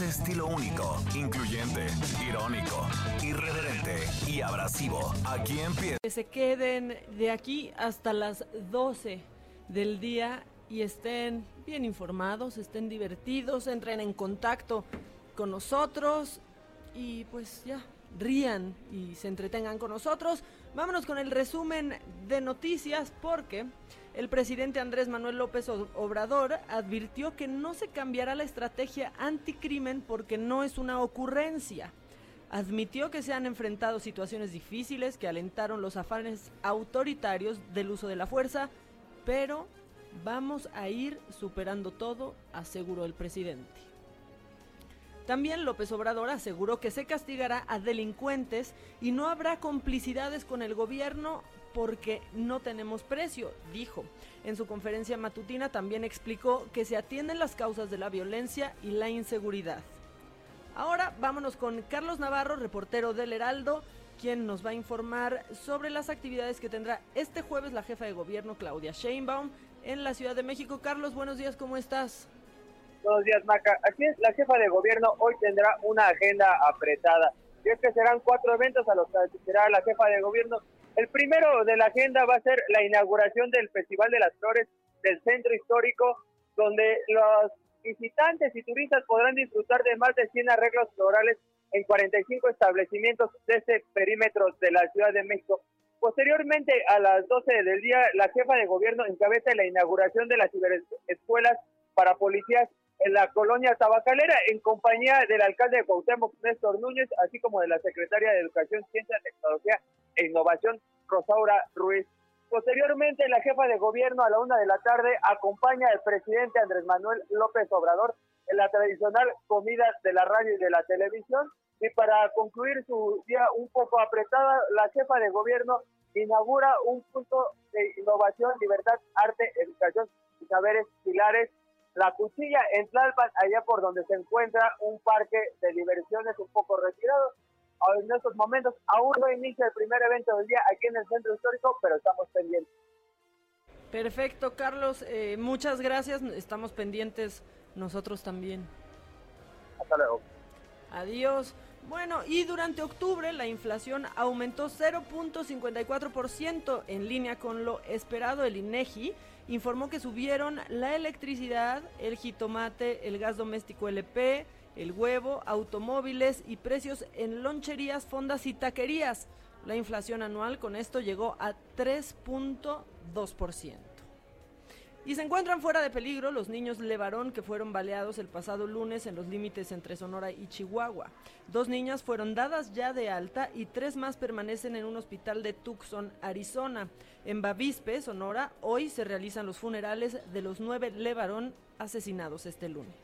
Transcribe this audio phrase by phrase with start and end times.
[0.00, 1.86] Estilo único, incluyente,
[2.26, 2.86] irónico,
[3.22, 5.12] irreverente y abrasivo.
[5.26, 5.98] Aquí empieza.
[6.02, 9.20] Que se queden de aquí hasta las 12
[9.68, 14.84] del día y estén bien informados, estén divertidos, entren en contacto
[15.36, 16.40] con nosotros
[16.94, 17.80] y pues ya,
[18.18, 20.42] rían y se entretengan con nosotros.
[20.74, 23.66] Vámonos con el resumen de noticias porque
[24.14, 30.36] el presidente Andrés Manuel López Obrador advirtió que no se cambiará la estrategia anticrimen porque
[30.36, 31.92] no es una ocurrencia.
[32.50, 38.16] Admitió que se han enfrentado situaciones difíciles que alentaron los afanes autoritarios del uso de
[38.16, 38.68] la fuerza,
[39.24, 39.68] pero
[40.24, 43.80] vamos a ir superando todo, aseguró el presidente.
[45.26, 50.74] También López Obrador aseguró que se castigará a delincuentes y no habrá complicidades con el
[50.74, 54.04] gobierno porque no tenemos precio, dijo.
[54.44, 58.90] En su conferencia matutina también explicó que se atienden las causas de la violencia y
[58.90, 59.80] la inseguridad.
[60.74, 63.82] Ahora vámonos con Carlos Navarro, reportero del Heraldo,
[64.20, 68.12] quien nos va a informar sobre las actividades que tendrá este jueves la jefa de
[68.12, 69.50] gobierno Claudia Sheinbaum
[69.82, 70.80] en la Ciudad de México.
[70.82, 72.28] Carlos, buenos días, ¿cómo estás?
[73.02, 73.78] Buenos días, Maca.
[73.82, 77.32] Aquí es, la jefa de gobierno hoy tendrá una agenda apretada.
[77.64, 80.58] Y es que serán cuatro eventos a los que asistirá la jefa de gobierno.
[80.96, 84.68] El primero de la agenda va a ser la inauguración del Festival de las Flores
[85.02, 86.16] del Centro Histórico,
[86.56, 87.52] donde los
[87.82, 91.38] visitantes y turistas podrán disfrutar de más de 100 arreglos florales
[91.72, 95.62] en 45 establecimientos de ese perímetro de la Ciudad de México.
[96.00, 100.50] Posteriormente, a las 12 del día, la jefa de gobierno encabeza la inauguración de las
[100.50, 101.56] ciberescuelas
[101.94, 102.68] para policías
[103.00, 107.68] en la colonia tabacalera en compañía del alcalde de Cuauhtémoc, Néstor Núñez, así como de
[107.68, 109.80] la secretaria de Educación, Ciencia, Tecnología
[110.16, 112.06] e Innovación, Rosaura Ruiz.
[112.50, 116.84] Posteriormente, la jefa de gobierno a la una de la tarde acompaña al presidente Andrés
[116.84, 118.14] Manuel López Obrador
[118.48, 121.48] en la tradicional comida de la radio y de la televisión.
[121.80, 125.78] Y para concluir su día un poco apretada, la jefa de gobierno
[126.14, 130.08] inaugura un punto de innovación, libertad, arte, educación
[130.40, 131.50] y saberes pilares
[132.00, 136.78] la Cuchilla en Tlalpan, allá por donde se encuentra un parque de diversiones un poco
[136.78, 137.34] retirado.
[138.00, 141.34] En estos momentos aún no inicia el primer evento del día aquí en el centro
[141.34, 142.72] histórico, pero estamos pendientes.
[143.92, 145.04] Perfecto, Carlos.
[145.08, 146.22] Eh, muchas gracias.
[146.22, 147.42] Estamos pendientes
[147.74, 148.66] nosotros también.
[149.78, 150.20] Hasta luego.
[150.92, 151.54] Adiós.
[151.88, 158.44] Bueno, y durante octubre la inflación aumentó 0.54% en línea con lo esperado.
[158.44, 159.12] El INEGI
[159.48, 164.46] informó que subieron la electricidad, el jitomate, el gas doméstico LP,
[164.76, 169.26] el huevo, automóviles y precios en loncherías, fondas y taquerías.
[169.66, 173.89] La inflación anual con esto llegó a 3.2%.
[175.06, 179.06] Y se encuentran fuera de peligro los niños Levarón que fueron baleados el pasado lunes
[179.06, 181.10] en los límites entre Sonora y Chihuahua.
[181.48, 185.54] Dos niñas fueron dadas ya de alta y tres más permanecen en un hospital de
[185.54, 186.88] Tucson, Arizona.
[187.24, 192.94] En Bavispe, Sonora, hoy se realizan los funerales de los nueve Levarón asesinados este lunes.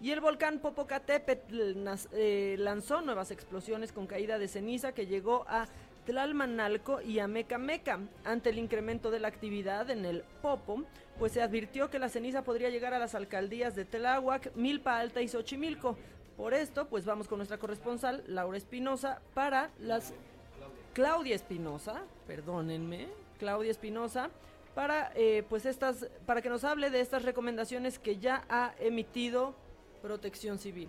[0.00, 5.66] Y el volcán Popocatépetl eh, lanzó nuevas explosiones con caída de ceniza que llegó a
[6.04, 8.00] Tlalmanalco y Amecameca.
[8.24, 10.84] Ante el incremento de la actividad en el Popo,
[11.18, 15.22] pues se advirtió que la ceniza podría llegar a las alcaldías de Tláhuac, Milpa Alta
[15.22, 15.96] y Xochimilco.
[16.36, 20.12] Por esto, pues vamos con nuestra corresponsal, Laura Espinosa, para las...
[20.92, 23.08] Claudia Espinosa, perdónenme,
[23.38, 24.30] Claudia Espinosa,
[24.74, 29.54] para eh, pues estas, para que nos hable de estas recomendaciones que ya ha emitido
[30.02, 30.88] Protección Civil.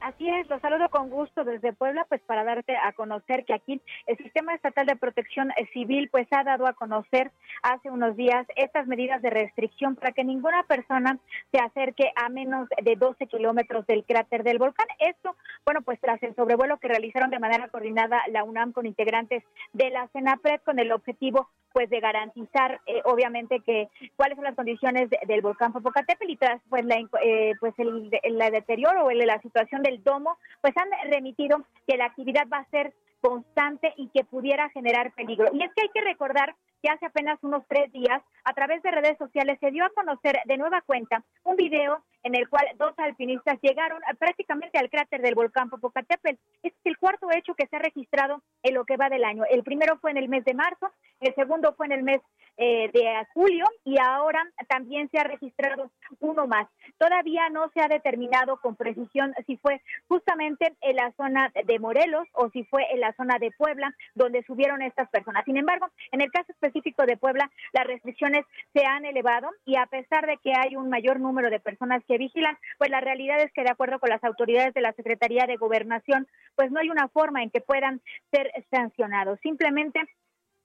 [0.00, 3.80] Así es, lo saludo con gusto desde Puebla, pues para darte a conocer que aquí
[4.06, 7.32] el Sistema Estatal de Protección Civil pues ha dado a conocer
[7.62, 11.18] hace unos días estas medidas de restricción para que ninguna persona
[11.50, 14.86] se acerque a menos de 12 kilómetros del cráter del volcán.
[14.98, 15.34] Esto,
[15.64, 19.90] bueno, pues tras el sobrevuelo que realizaron de manera coordinada la UNAM con integrantes de
[19.90, 25.10] la CENAPRED con el objetivo pues de garantizar eh, obviamente que cuáles son las condiciones
[25.10, 30.02] del volcán Popocatépetl y tras pues la eh, pues el, deterioro o la situación del
[30.02, 32.94] domo pues han remitido que la actividad va a ser
[33.26, 35.48] constante y que pudiera generar peligro.
[35.52, 38.90] Y es que hay que recordar que hace apenas unos tres días, a través de
[38.90, 42.92] redes sociales, se dio a conocer de nueva cuenta un video en el cual dos
[42.98, 46.40] alpinistas llegaron prácticamente al cráter del volcán Popocatépetl.
[46.62, 49.44] Este es el cuarto hecho que se ha registrado en lo que va del año.
[49.48, 50.90] El primero fue en el mes de marzo,
[51.20, 52.20] el segundo fue en el mes
[52.56, 55.90] eh, de julio y ahora también se ha registrado
[56.20, 56.66] uno más.
[56.98, 62.26] Todavía no se ha determinado con precisión si fue justamente en la zona de Morelos
[62.32, 65.44] o si fue en la zona de Puebla donde subieron estas personas.
[65.44, 69.86] Sin embargo, en el caso específico de Puebla, las restricciones se han elevado y a
[69.86, 73.52] pesar de que hay un mayor número de personas que vigilan, pues la realidad es
[73.52, 77.08] que de acuerdo con las autoridades de la Secretaría de Gobernación, pues no hay una
[77.08, 79.38] forma en que puedan ser sancionados.
[79.42, 80.00] Simplemente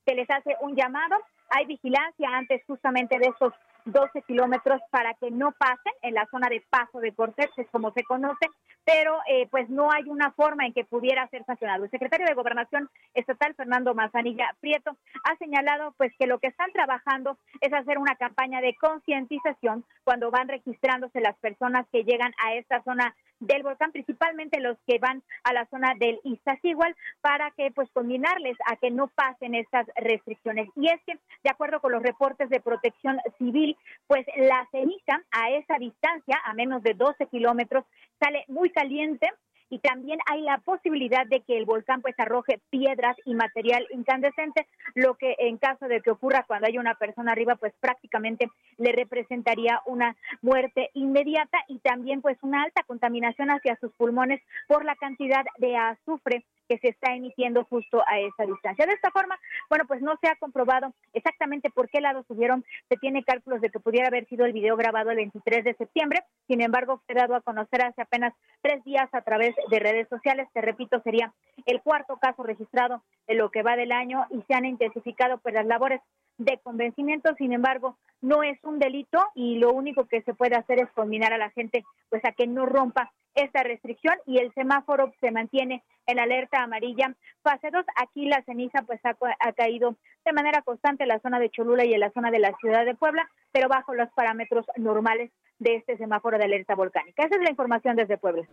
[0.05, 1.15] se les hace un llamado,
[1.51, 3.53] hay vigilancia antes justamente de esos
[3.85, 7.91] 12 kilómetros para que no pasen en la zona de paso de Cortés, es como
[7.93, 8.47] se conoce,
[8.85, 11.83] pero eh, pues no hay una forma en que pudiera ser sancionado.
[11.83, 16.71] El secretario de Gobernación Estatal, Fernando Manzanilla Prieto, ha señalado pues que lo que están
[16.71, 22.53] trabajando es hacer una campaña de concientización cuando van registrándose las personas que llegan a
[22.55, 27.71] esta zona del volcán, principalmente los que van a la zona del Iztaccíhuatl, para que
[27.71, 30.69] pues combinarles a que no pasen estas restricciones.
[30.75, 33.77] Y es que, de acuerdo con los reportes de protección civil,
[34.07, 37.85] pues la ceniza a esa distancia, a menos de 12 kilómetros,
[38.19, 39.29] sale muy caliente
[39.71, 44.67] y también hay la posibilidad de que el volcán pues arroje piedras y material incandescente,
[44.95, 48.91] lo que en caso de que ocurra cuando hay una persona arriba pues prácticamente le
[48.91, 54.95] representaría una muerte inmediata y también pues una alta contaminación hacia sus pulmones por la
[54.95, 58.85] cantidad de azufre que se está emitiendo justo a esa distancia.
[58.85, 59.37] De esta forma,
[59.69, 62.63] bueno, pues no se ha comprobado exactamente por qué lado subieron.
[62.89, 66.23] Se tiene cálculos de que pudiera haber sido el video grabado el 23 de septiembre.
[66.47, 70.47] Sin embargo, fue dado a conocer hace apenas tres días a través de redes sociales.
[70.53, 71.33] Te repito, sería
[71.65, 75.53] el cuarto caso registrado en lo que va del año y se han intensificado pues
[75.53, 76.01] las labores
[76.45, 80.79] de convencimiento, sin embargo, no es un delito y lo único que se puede hacer
[80.79, 85.13] es combinar a la gente pues a que no rompa esta restricción y el semáforo
[85.19, 87.15] se mantiene en alerta amarilla.
[87.41, 89.95] Fase 2, aquí la ceniza pues ha, ha, caído
[90.25, 92.85] de manera constante en la zona de Cholula y en la zona de la ciudad
[92.85, 97.23] de Puebla, pero bajo los parámetros normales de este semáforo de alerta volcánica.
[97.23, 98.45] Esa es la información desde Puebla.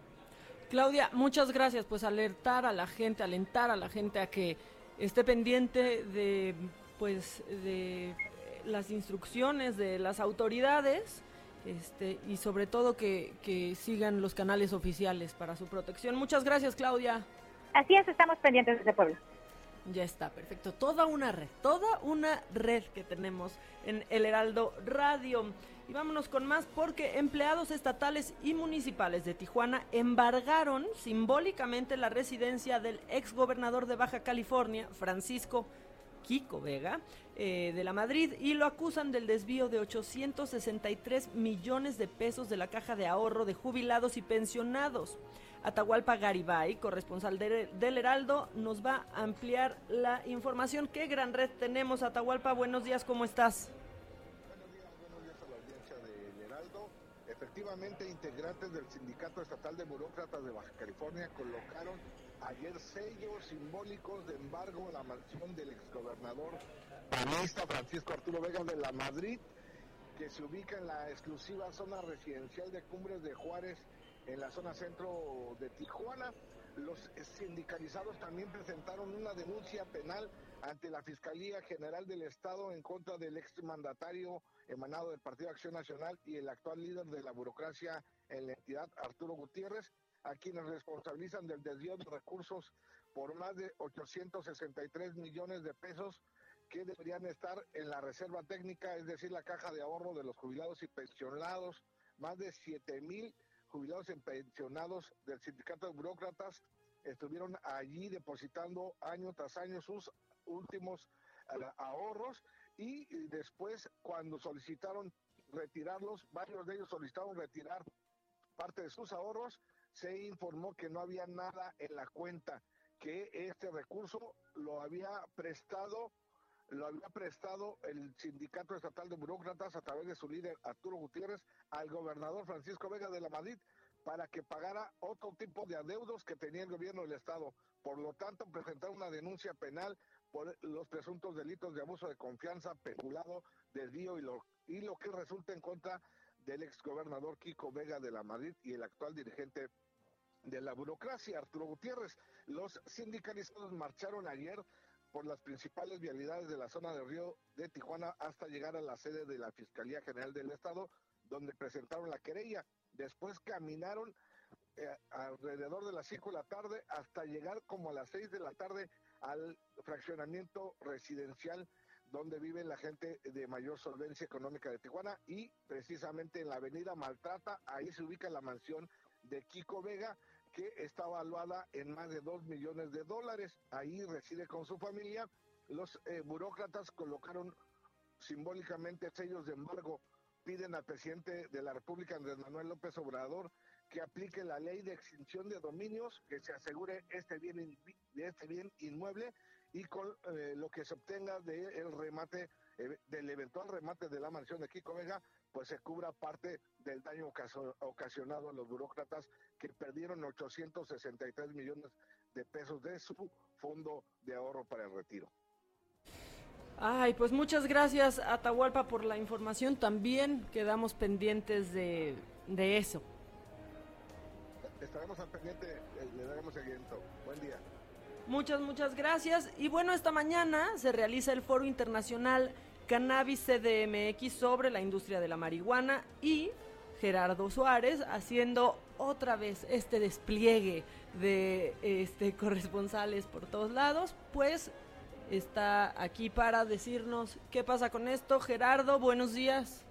[0.71, 1.85] Claudia, muchas gracias.
[1.87, 4.57] Pues alertar a la gente, alentar a la gente a que
[4.99, 6.55] esté pendiente de
[6.99, 8.15] pues de
[8.65, 11.23] las instrucciones de las autoridades
[11.65, 16.17] este, y sobre todo que, que sigan los canales oficiales para su protección.
[16.17, 17.25] Muchas gracias, Claudia.
[17.75, 19.17] Así es, estamos pendientes de ese pueblo.
[19.93, 20.73] Ya está, perfecto.
[20.73, 23.53] Toda una red, toda una red que tenemos
[23.87, 25.47] en El Heraldo Radio.
[25.89, 32.79] Y vámonos con más porque empleados estatales y municipales de Tijuana embargaron simbólicamente la residencia
[32.81, 35.67] del ex gobernador de Baja California, Francisco
[36.29, 37.01] Kiko Vega,
[37.37, 42.59] eh, de la Madrid, y lo acusan del desvío de 863 millones de pesos de
[42.59, 45.17] la caja de ahorro de jubilados y pensionados.
[45.63, 50.87] Atahualpa Garibay, corresponsal del Heraldo, nos va a ampliar la información.
[50.87, 52.53] ¿Qué gran red tenemos, Atahualpa?
[52.53, 53.71] Buenos días, ¿cómo estás?
[54.49, 56.91] Buenos días, buenos días a la audiencia del Heraldo.
[57.27, 61.99] Efectivamente, integrantes del Sindicato Estatal de Burócratas de Baja California colocaron
[62.43, 66.59] ayer sellos simbólicos de embargo a la mansión del exgobernador
[67.11, 69.39] panista Francisco Arturo Vega de la Madrid,
[70.17, 73.79] que se ubica en la exclusiva zona residencial de Cumbres de Juárez,
[74.27, 76.33] en la zona centro de Tijuana.
[76.77, 80.31] Los sindicalizados también presentaron una denuncia penal
[80.63, 86.19] ante la Fiscalía General del Estado en contra del exmandatario emanado del Partido Acción Nacional
[86.25, 89.91] y el actual líder de la burocracia en la entidad, Arturo Gutiérrez,
[90.25, 92.73] a quienes responsabilizan del desvío de recursos
[93.15, 96.23] por más de 863 millones de pesos
[96.69, 100.37] que deberían estar en la reserva técnica, es decir, la caja de ahorro de los
[100.37, 101.83] jubilados y pensionados,
[102.19, 103.35] más de 7 mil
[103.69, 106.63] jubilados y pensionados del sindicato de burócratas
[107.05, 110.11] estuvieron allí depositando año tras año sus
[110.47, 111.09] últimos
[111.55, 112.43] uh, ahorros
[112.77, 115.13] y después cuando solicitaron
[115.53, 117.85] retirarlos, varios de ellos solicitaron retirar
[118.57, 119.61] parte de sus ahorros,
[119.93, 122.63] se informó que no había nada en la cuenta,
[122.99, 126.13] que este recurso lo había prestado
[126.71, 131.41] lo había prestado el Sindicato Estatal de Burócratas a través de su líder Arturo Gutiérrez
[131.71, 133.57] al gobernador Francisco Vega de la Madrid
[134.05, 137.55] para que pagara otro tipo de adeudos que tenía el gobierno del Estado.
[137.83, 139.99] Por lo tanto, presentaron una denuncia penal
[140.31, 145.11] por los presuntos delitos de abuso de confianza, peculado, desvío y lo, y lo que
[145.11, 146.01] resulta en contra
[146.49, 149.69] del exgobernador Kiko Vega de la Madrid y el actual dirigente
[150.43, 151.39] de la burocracia.
[151.39, 154.59] Arturo Gutiérrez, los sindicalizados marcharon ayer
[155.11, 158.97] por las principales vialidades de la zona del río de Tijuana hasta llegar a la
[158.97, 160.89] sede de la Fiscalía General del Estado,
[161.25, 162.65] donde presentaron la querella.
[162.93, 164.15] Después caminaron
[164.77, 168.41] eh, alrededor de las 5 de la tarde hasta llegar como a las 6 de
[168.41, 168.89] la tarde
[169.21, 171.69] al fraccionamiento residencial
[172.11, 176.95] donde vive la gente de mayor solvencia económica de Tijuana y precisamente en la avenida
[176.95, 178.89] Maltrata, ahí se ubica la mansión
[179.23, 180.17] de Kiko Vega,
[180.53, 183.55] que está evaluada en más de 2 millones de dólares.
[183.71, 185.29] Ahí reside con su familia.
[185.69, 187.55] Los eh, burócratas colocaron
[188.19, 190.01] simbólicamente sellos de embargo.
[190.45, 193.53] Piden al presidente de la República, Andrés Manuel López Obrador,
[193.91, 197.77] que aplique la ley de extinción de dominios, que se asegure este bien,
[198.15, 199.35] este bien inmueble
[199.73, 204.31] y con eh, lo que se obtenga del remate, eh, del eventual remate de la
[204.31, 205.21] mansión de Kiko Vega,
[205.53, 207.31] pues se cubra parte del daño
[207.81, 211.93] ocasionado a los burócratas que perdieron 863 millones
[212.35, 215.31] de pesos de su fondo de ahorro para el retiro.
[216.81, 219.77] Ay, pues muchas gracias Atahualpa por la información.
[219.77, 222.15] También quedamos pendientes de,
[222.47, 223.03] de eso.
[224.81, 227.03] Estaremos al pendiente, eh, le daremos seguimiento.
[227.27, 227.59] Buen día.
[228.29, 229.51] Muchas, muchas gracias.
[229.57, 232.53] Y bueno, esta mañana se realiza el Foro Internacional
[232.87, 236.51] Cannabis CDMX sobre la industria de la marihuana y
[237.01, 244.71] Gerardo Suárez haciendo otra vez este despliegue de este corresponsales por todos lados, pues
[245.31, 248.41] está aquí para decirnos qué pasa con esto.
[248.41, 249.87] Gerardo, buenos días.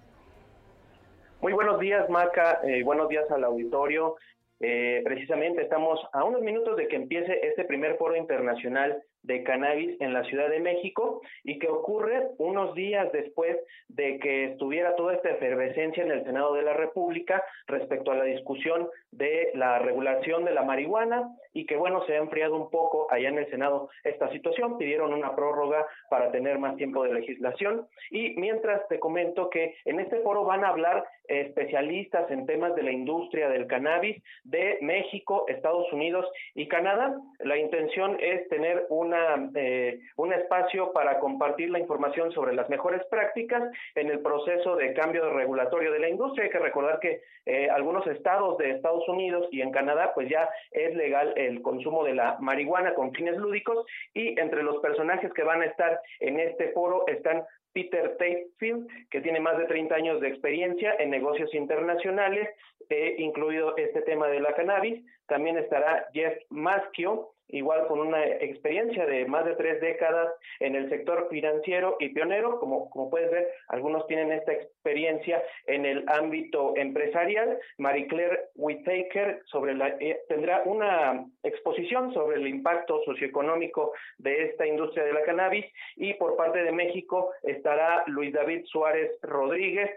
[1.40, 2.60] Muy buenos días, Maca.
[2.62, 4.14] Eh, buenos días al auditorio.
[4.60, 10.00] Eh, precisamente estamos a unos minutos de que empiece este primer foro internacional de cannabis
[10.00, 13.56] en la Ciudad de México y que ocurre unos días después
[13.88, 18.24] de que estuviera toda esta efervescencia en el Senado de la República respecto a la
[18.24, 23.10] discusión de la regulación de la marihuana y que bueno, se ha enfriado un poco
[23.10, 27.86] allá en el Senado esta situación, pidieron una prórroga para tener más tiempo de legislación
[28.10, 32.82] y mientras te comento que en este foro van a hablar especialistas en temas de
[32.82, 37.16] la industria del cannabis de México, Estados Unidos y Canadá.
[37.40, 39.07] La intención es tener un
[39.54, 43.62] eh, un espacio para compartir la información sobre las mejores prácticas
[43.94, 46.44] en el proceso de cambio regulatorio de la industria.
[46.44, 50.48] Hay que recordar que eh, algunos estados de Estados Unidos y en Canadá pues ya
[50.70, 55.42] es legal el consumo de la marihuana con fines lúdicos y entre los personajes que
[55.42, 60.20] van a estar en este foro están Peter Tatefield, que tiene más de 30 años
[60.20, 62.48] de experiencia en negocios internacionales,
[62.88, 65.04] eh, incluido este tema de la cannabis.
[65.26, 70.88] También estará Jeff Maschio, igual con una experiencia de más de tres décadas en el
[70.88, 76.74] sector financiero y pionero, como, como puedes ver, algunos tienen esta experiencia en el ámbito
[76.76, 77.58] empresarial.
[77.78, 84.66] Marie Claire Whittaker sobre la, eh, tendrá una exposición sobre el impacto socioeconómico de esta
[84.66, 89.90] industria de la cannabis y por parte de México estará Luis David Suárez Rodríguez,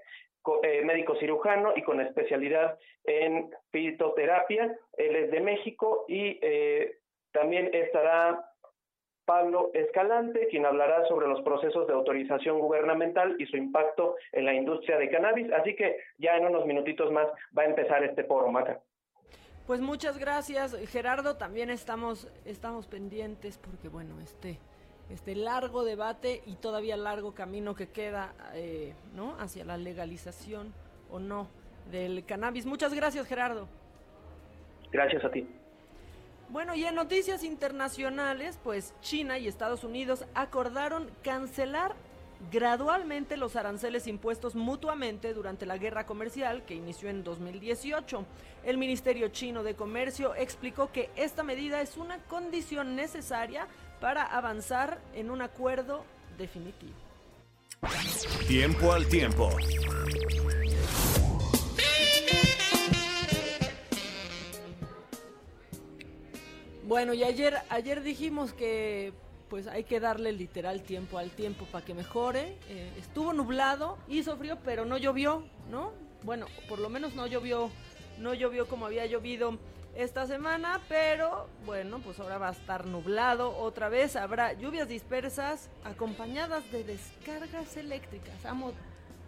[0.64, 4.76] eh, médico cirujano y con especialidad en fitoterapia.
[4.98, 6.98] Él es de México y eh,
[7.32, 8.52] también estará
[9.26, 14.54] Pablo Escalante, quien hablará sobre los procesos de autorización gubernamental y su impacto en la
[14.54, 15.52] industria de cannabis.
[15.54, 18.82] Así que ya en unos minutitos más va a empezar este foro, Maca.
[19.68, 21.38] Pues muchas gracias, Gerardo.
[21.38, 24.60] También estamos, estamos pendientes porque, bueno, este,
[25.10, 29.36] este largo debate y todavía largo camino que queda, eh, ¿no?
[29.40, 30.74] Hacia la legalización
[31.10, 31.48] o no
[31.90, 32.66] del cannabis.
[32.66, 33.68] Muchas gracias, Gerardo.
[34.92, 35.48] Gracias a ti.
[36.52, 41.96] Bueno, y en noticias internacionales, pues China y Estados Unidos acordaron cancelar
[42.52, 48.26] gradualmente los aranceles impuestos mutuamente durante la guerra comercial que inició en 2018.
[48.66, 53.68] El Ministerio Chino de Comercio explicó que esta medida es una condición necesaria
[54.02, 56.04] para avanzar en un acuerdo
[56.38, 56.92] definitivo.
[58.46, 59.50] Tiempo al tiempo.
[66.92, 69.14] Bueno, y ayer, ayer dijimos que
[69.50, 72.58] pues hay que darle literal tiempo al tiempo para que mejore.
[72.68, 75.94] Eh, estuvo nublado, hizo frío, pero no llovió, ¿no?
[76.24, 77.70] Bueno, por lo menos no llovió,
[78.18, 79.58] no llovió como había llovido
[79.96, 84.18] esta semana, pero bueno, pues ahora va a estar nublado otra vez.
[84.18, 88.36] Habrá lluvias dispersas acompañadas de descargas eléctricas.
[88.44, 88.74] Vamos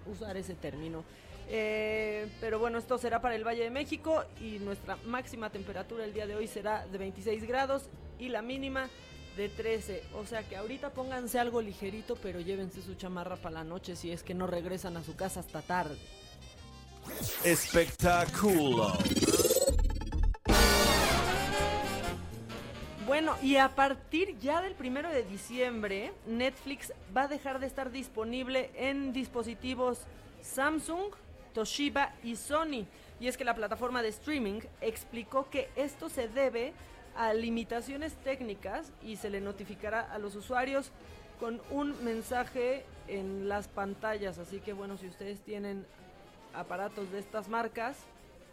[0.05, 1.05] a usar ese término.
[1.50, 6.13] Eh, pero bueno, esto será para el Valle de México y nuestra máxima temperatura el
[6.13, 7.83] día de hoy será de 26 grados
[8.19, 8.89] y la mínima
[9.38, 10.03] de 13.
[10.15, 14.12] O sea que ahorita pónganse algo ligerito, pero llévense su chamarra para la noche si
[14.12, 15.97] es que no regresan a su casa hasta tarde.
[17.43, 18.93] Espectáculo.
[23.05, 27.91] Bueno, y a partir ya del primero de diciembre, Netflix va a dejar de estar
[27.91, 30.00] disponible en dispositivos
[30.41, 31.12] Samsung,
[31.53, 32.86] Toshiba y Sony.
[33.19, 36.74] Y es que la plataforma de streaming explicó que esto se debe
[37.15, 40.91] a limitaciones técnicas y se le notificará a los usuarios
[41.39, 44.39] con un mensaje en las pantallas.
[44.39, 45.86] Así que bueno, si ustedes tienen
[46.53, 47.98] aparatos de estas marcas,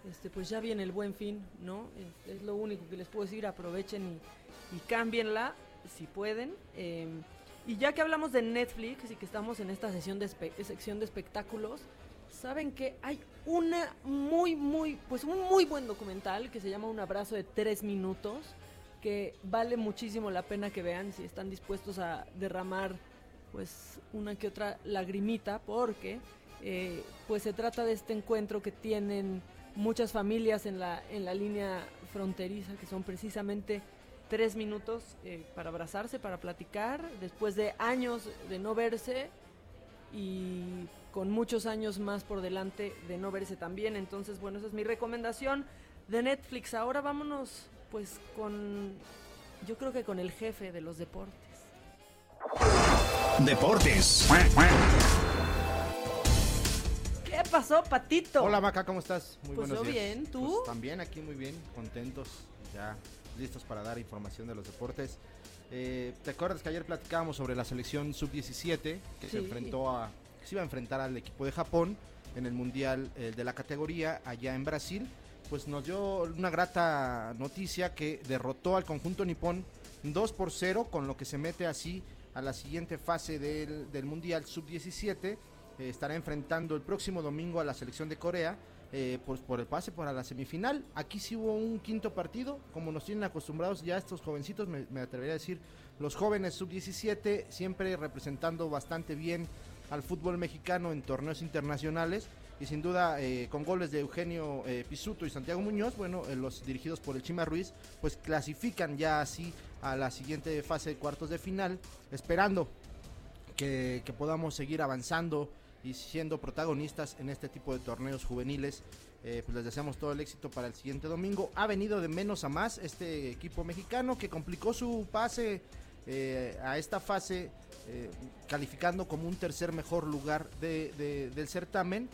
[0.09, 1.89] este, pues ya viene el buen fin, ¿no?
[2.27, 4.03] Es, lo único que les puedo decir, aprovechen
[4.73, 5.55] y, y cámbienla
[5.97, 6.55] si pueden.
[6.77, 7.23] Em,
[7.67, 11.05] y ya que hablamos de Netflix y que estamos en esta sesión de sección de
[11.05, 11.81] espectáculos,
[12.31, 17.01] saben que hay una muy, muy, pues un muy buen documental que se llama Un
[17.01, 18.55] abrazo de tres minutos,
[19.01, 22.95] que vale muchísimo la pena que vean si están dispuestos a derramar
[23.53, 26.21] pues una que otra lagrimita, porque
[26.63, 29.43] eh, pues se trata de este encuentro que tienen
[29.75, 33.81] muchas familias en la, en la línea fronteriza, que son precisamente
[34.29, 39.29] tres minutos eh, para abrazarse, para platicar, después de años de no verse
[40.13, 43.97] y con muchos años más por delante de no verse también.
[43.97, 45.67] Entonces, bueno, esa es mi recomendación
[46.09, 46.75] de Netflix.
[46.75, 48.93] Ahora vámonos pues con,
[49.67, 51.35] yo creo que con el jefe de los deportes.
[53.41, 54.29] Deportes.
[57.25, 58.45] ¿Qué pasó, Patito?
[58.45, 59.39] Hola, Maca, ¿cómo estás?
[59.45, 60.57] Muy pues buenos bien, ¿tú?
[60.57, 62.29] Pues también aquí muy bien, contentos,
[62.75, 62.97] ya
[63.39, 65.19] listos para dar información de los deportes.
[65.73, 70.47] Eh, ¿Te acuerdas que ayer platicábamos sobre la selección sub-17 que se enfrentó a, que
[70.47, 71.97] se iba a enfrentar al equipo de Japón
[72.35, 75.09] en el mundial eh, de la categoría allá en Brasil?
[75.49, 79.65] Pues nos dio una grata noticia que derrotó al conjunto nipón
[80.03, 82.03] 2 por 0, con lo que se mete así
[82.35, 85.37] a la siguiente fase del, del mundial sub-17
[85.81, 88.57] eh, estará enfrentando el próximo domingo a la selección de Corea
[88.93, 90.85] eh, por el pase para la semifinal.
[90.95, 95.33] Aquí sí hubo un quinto partido, como nos tienen acostumbrados ya estos jovencitos, me, atrevería
[95.33, 95.59] a decir,
[95.99, 99.47] los jóvenes sub-17, siempre representando bastante bien
[99.91, 102.27] al fútbol mexicano en torneos internacionales.
[102.61, 107.01] Y sin duda, eh, con goles de Eugenio Pisuto y Santiago Muñoz, bueno, los dirigidos
[107.01, 111.39] por el Chima Ruiz, pues clasifican ya así a la siguiente fase de cuartos de
[111.39, 111.79] final,
[112.13, 112.69] esperando
[113.57, 115.49] que, que podamos seguir avanzando
[115.83, 118.83] y siendo protagonistas en este tipo de torneos juveniles.
[119.23, 121.51] Eh, pues les deseamos todo el éxito para el siguiente domingo.
[121.55, 125.61] Ha venido de menos a más este equipo mexicano que complicó su pase
[126.07, 127.51] eh, a esta fase
[127.89, 128.11] eh,
[128.49, 132.09] calificando como un tercer mejor lugar del certamen.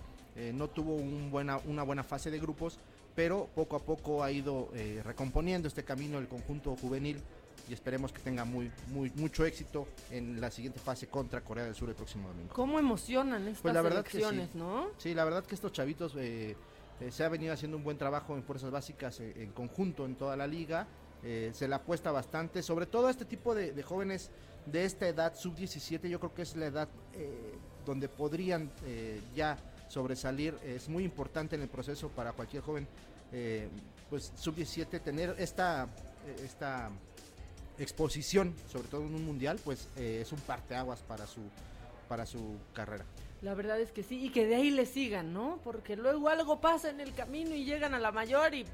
[0.53, 2.79] no tuvo un buena, una buena fase de grupos,
[3.15, 4.69] pero poco a poco ha ido
[5.03, 7.23] recomponiendo este camino el conjunto juvenil
[7.69, 11.75] y esperemos que tenga muy, muy, mucho éxito en la siguiente fase contra Corea del
[11.75, 12.55] Sur el próximo domingo.
[12.55, 14.59] ¿Cómo emocionan estas pues la verdad elecciones, sí.
[14.59, 14.89] no?
[14.99, 16.57] Sí, la verdad que estos chavitos eh,
[17.01, 20.15] eh, se ha venido haciendo un buen trabajo en fuerzas básicas eh, en conjunto en
[20.15, 20.87] toda la liga.
[21.23, 24.31] Se le apuesta bastante, sobre todo a este tipo de, jóvenes
[24.67, 26.89] de esta edad, sub-17, yo creo que es la edad
[27.85, 28.71] donde podrían
[29.35, 30.55] ya sobresalir.
[30.65, 32.87] Es muy importante en el proceso para cualquier joven,
[34.09, 35.89] pues sub-17, tener esta,
[36.45, 36.91] esta
[37.79, 41.41] exposición, sobre todo en un mundial, pues eh, es un parteaguas para su,
[42.09, 43.05] para su carrera.
[43.43, 45.61] La verdad es que sí, y que de ahí le sigan, ¿no?
[45.63, 48.65] Porque luego algo pasa en el camino y llegan a la mayor y...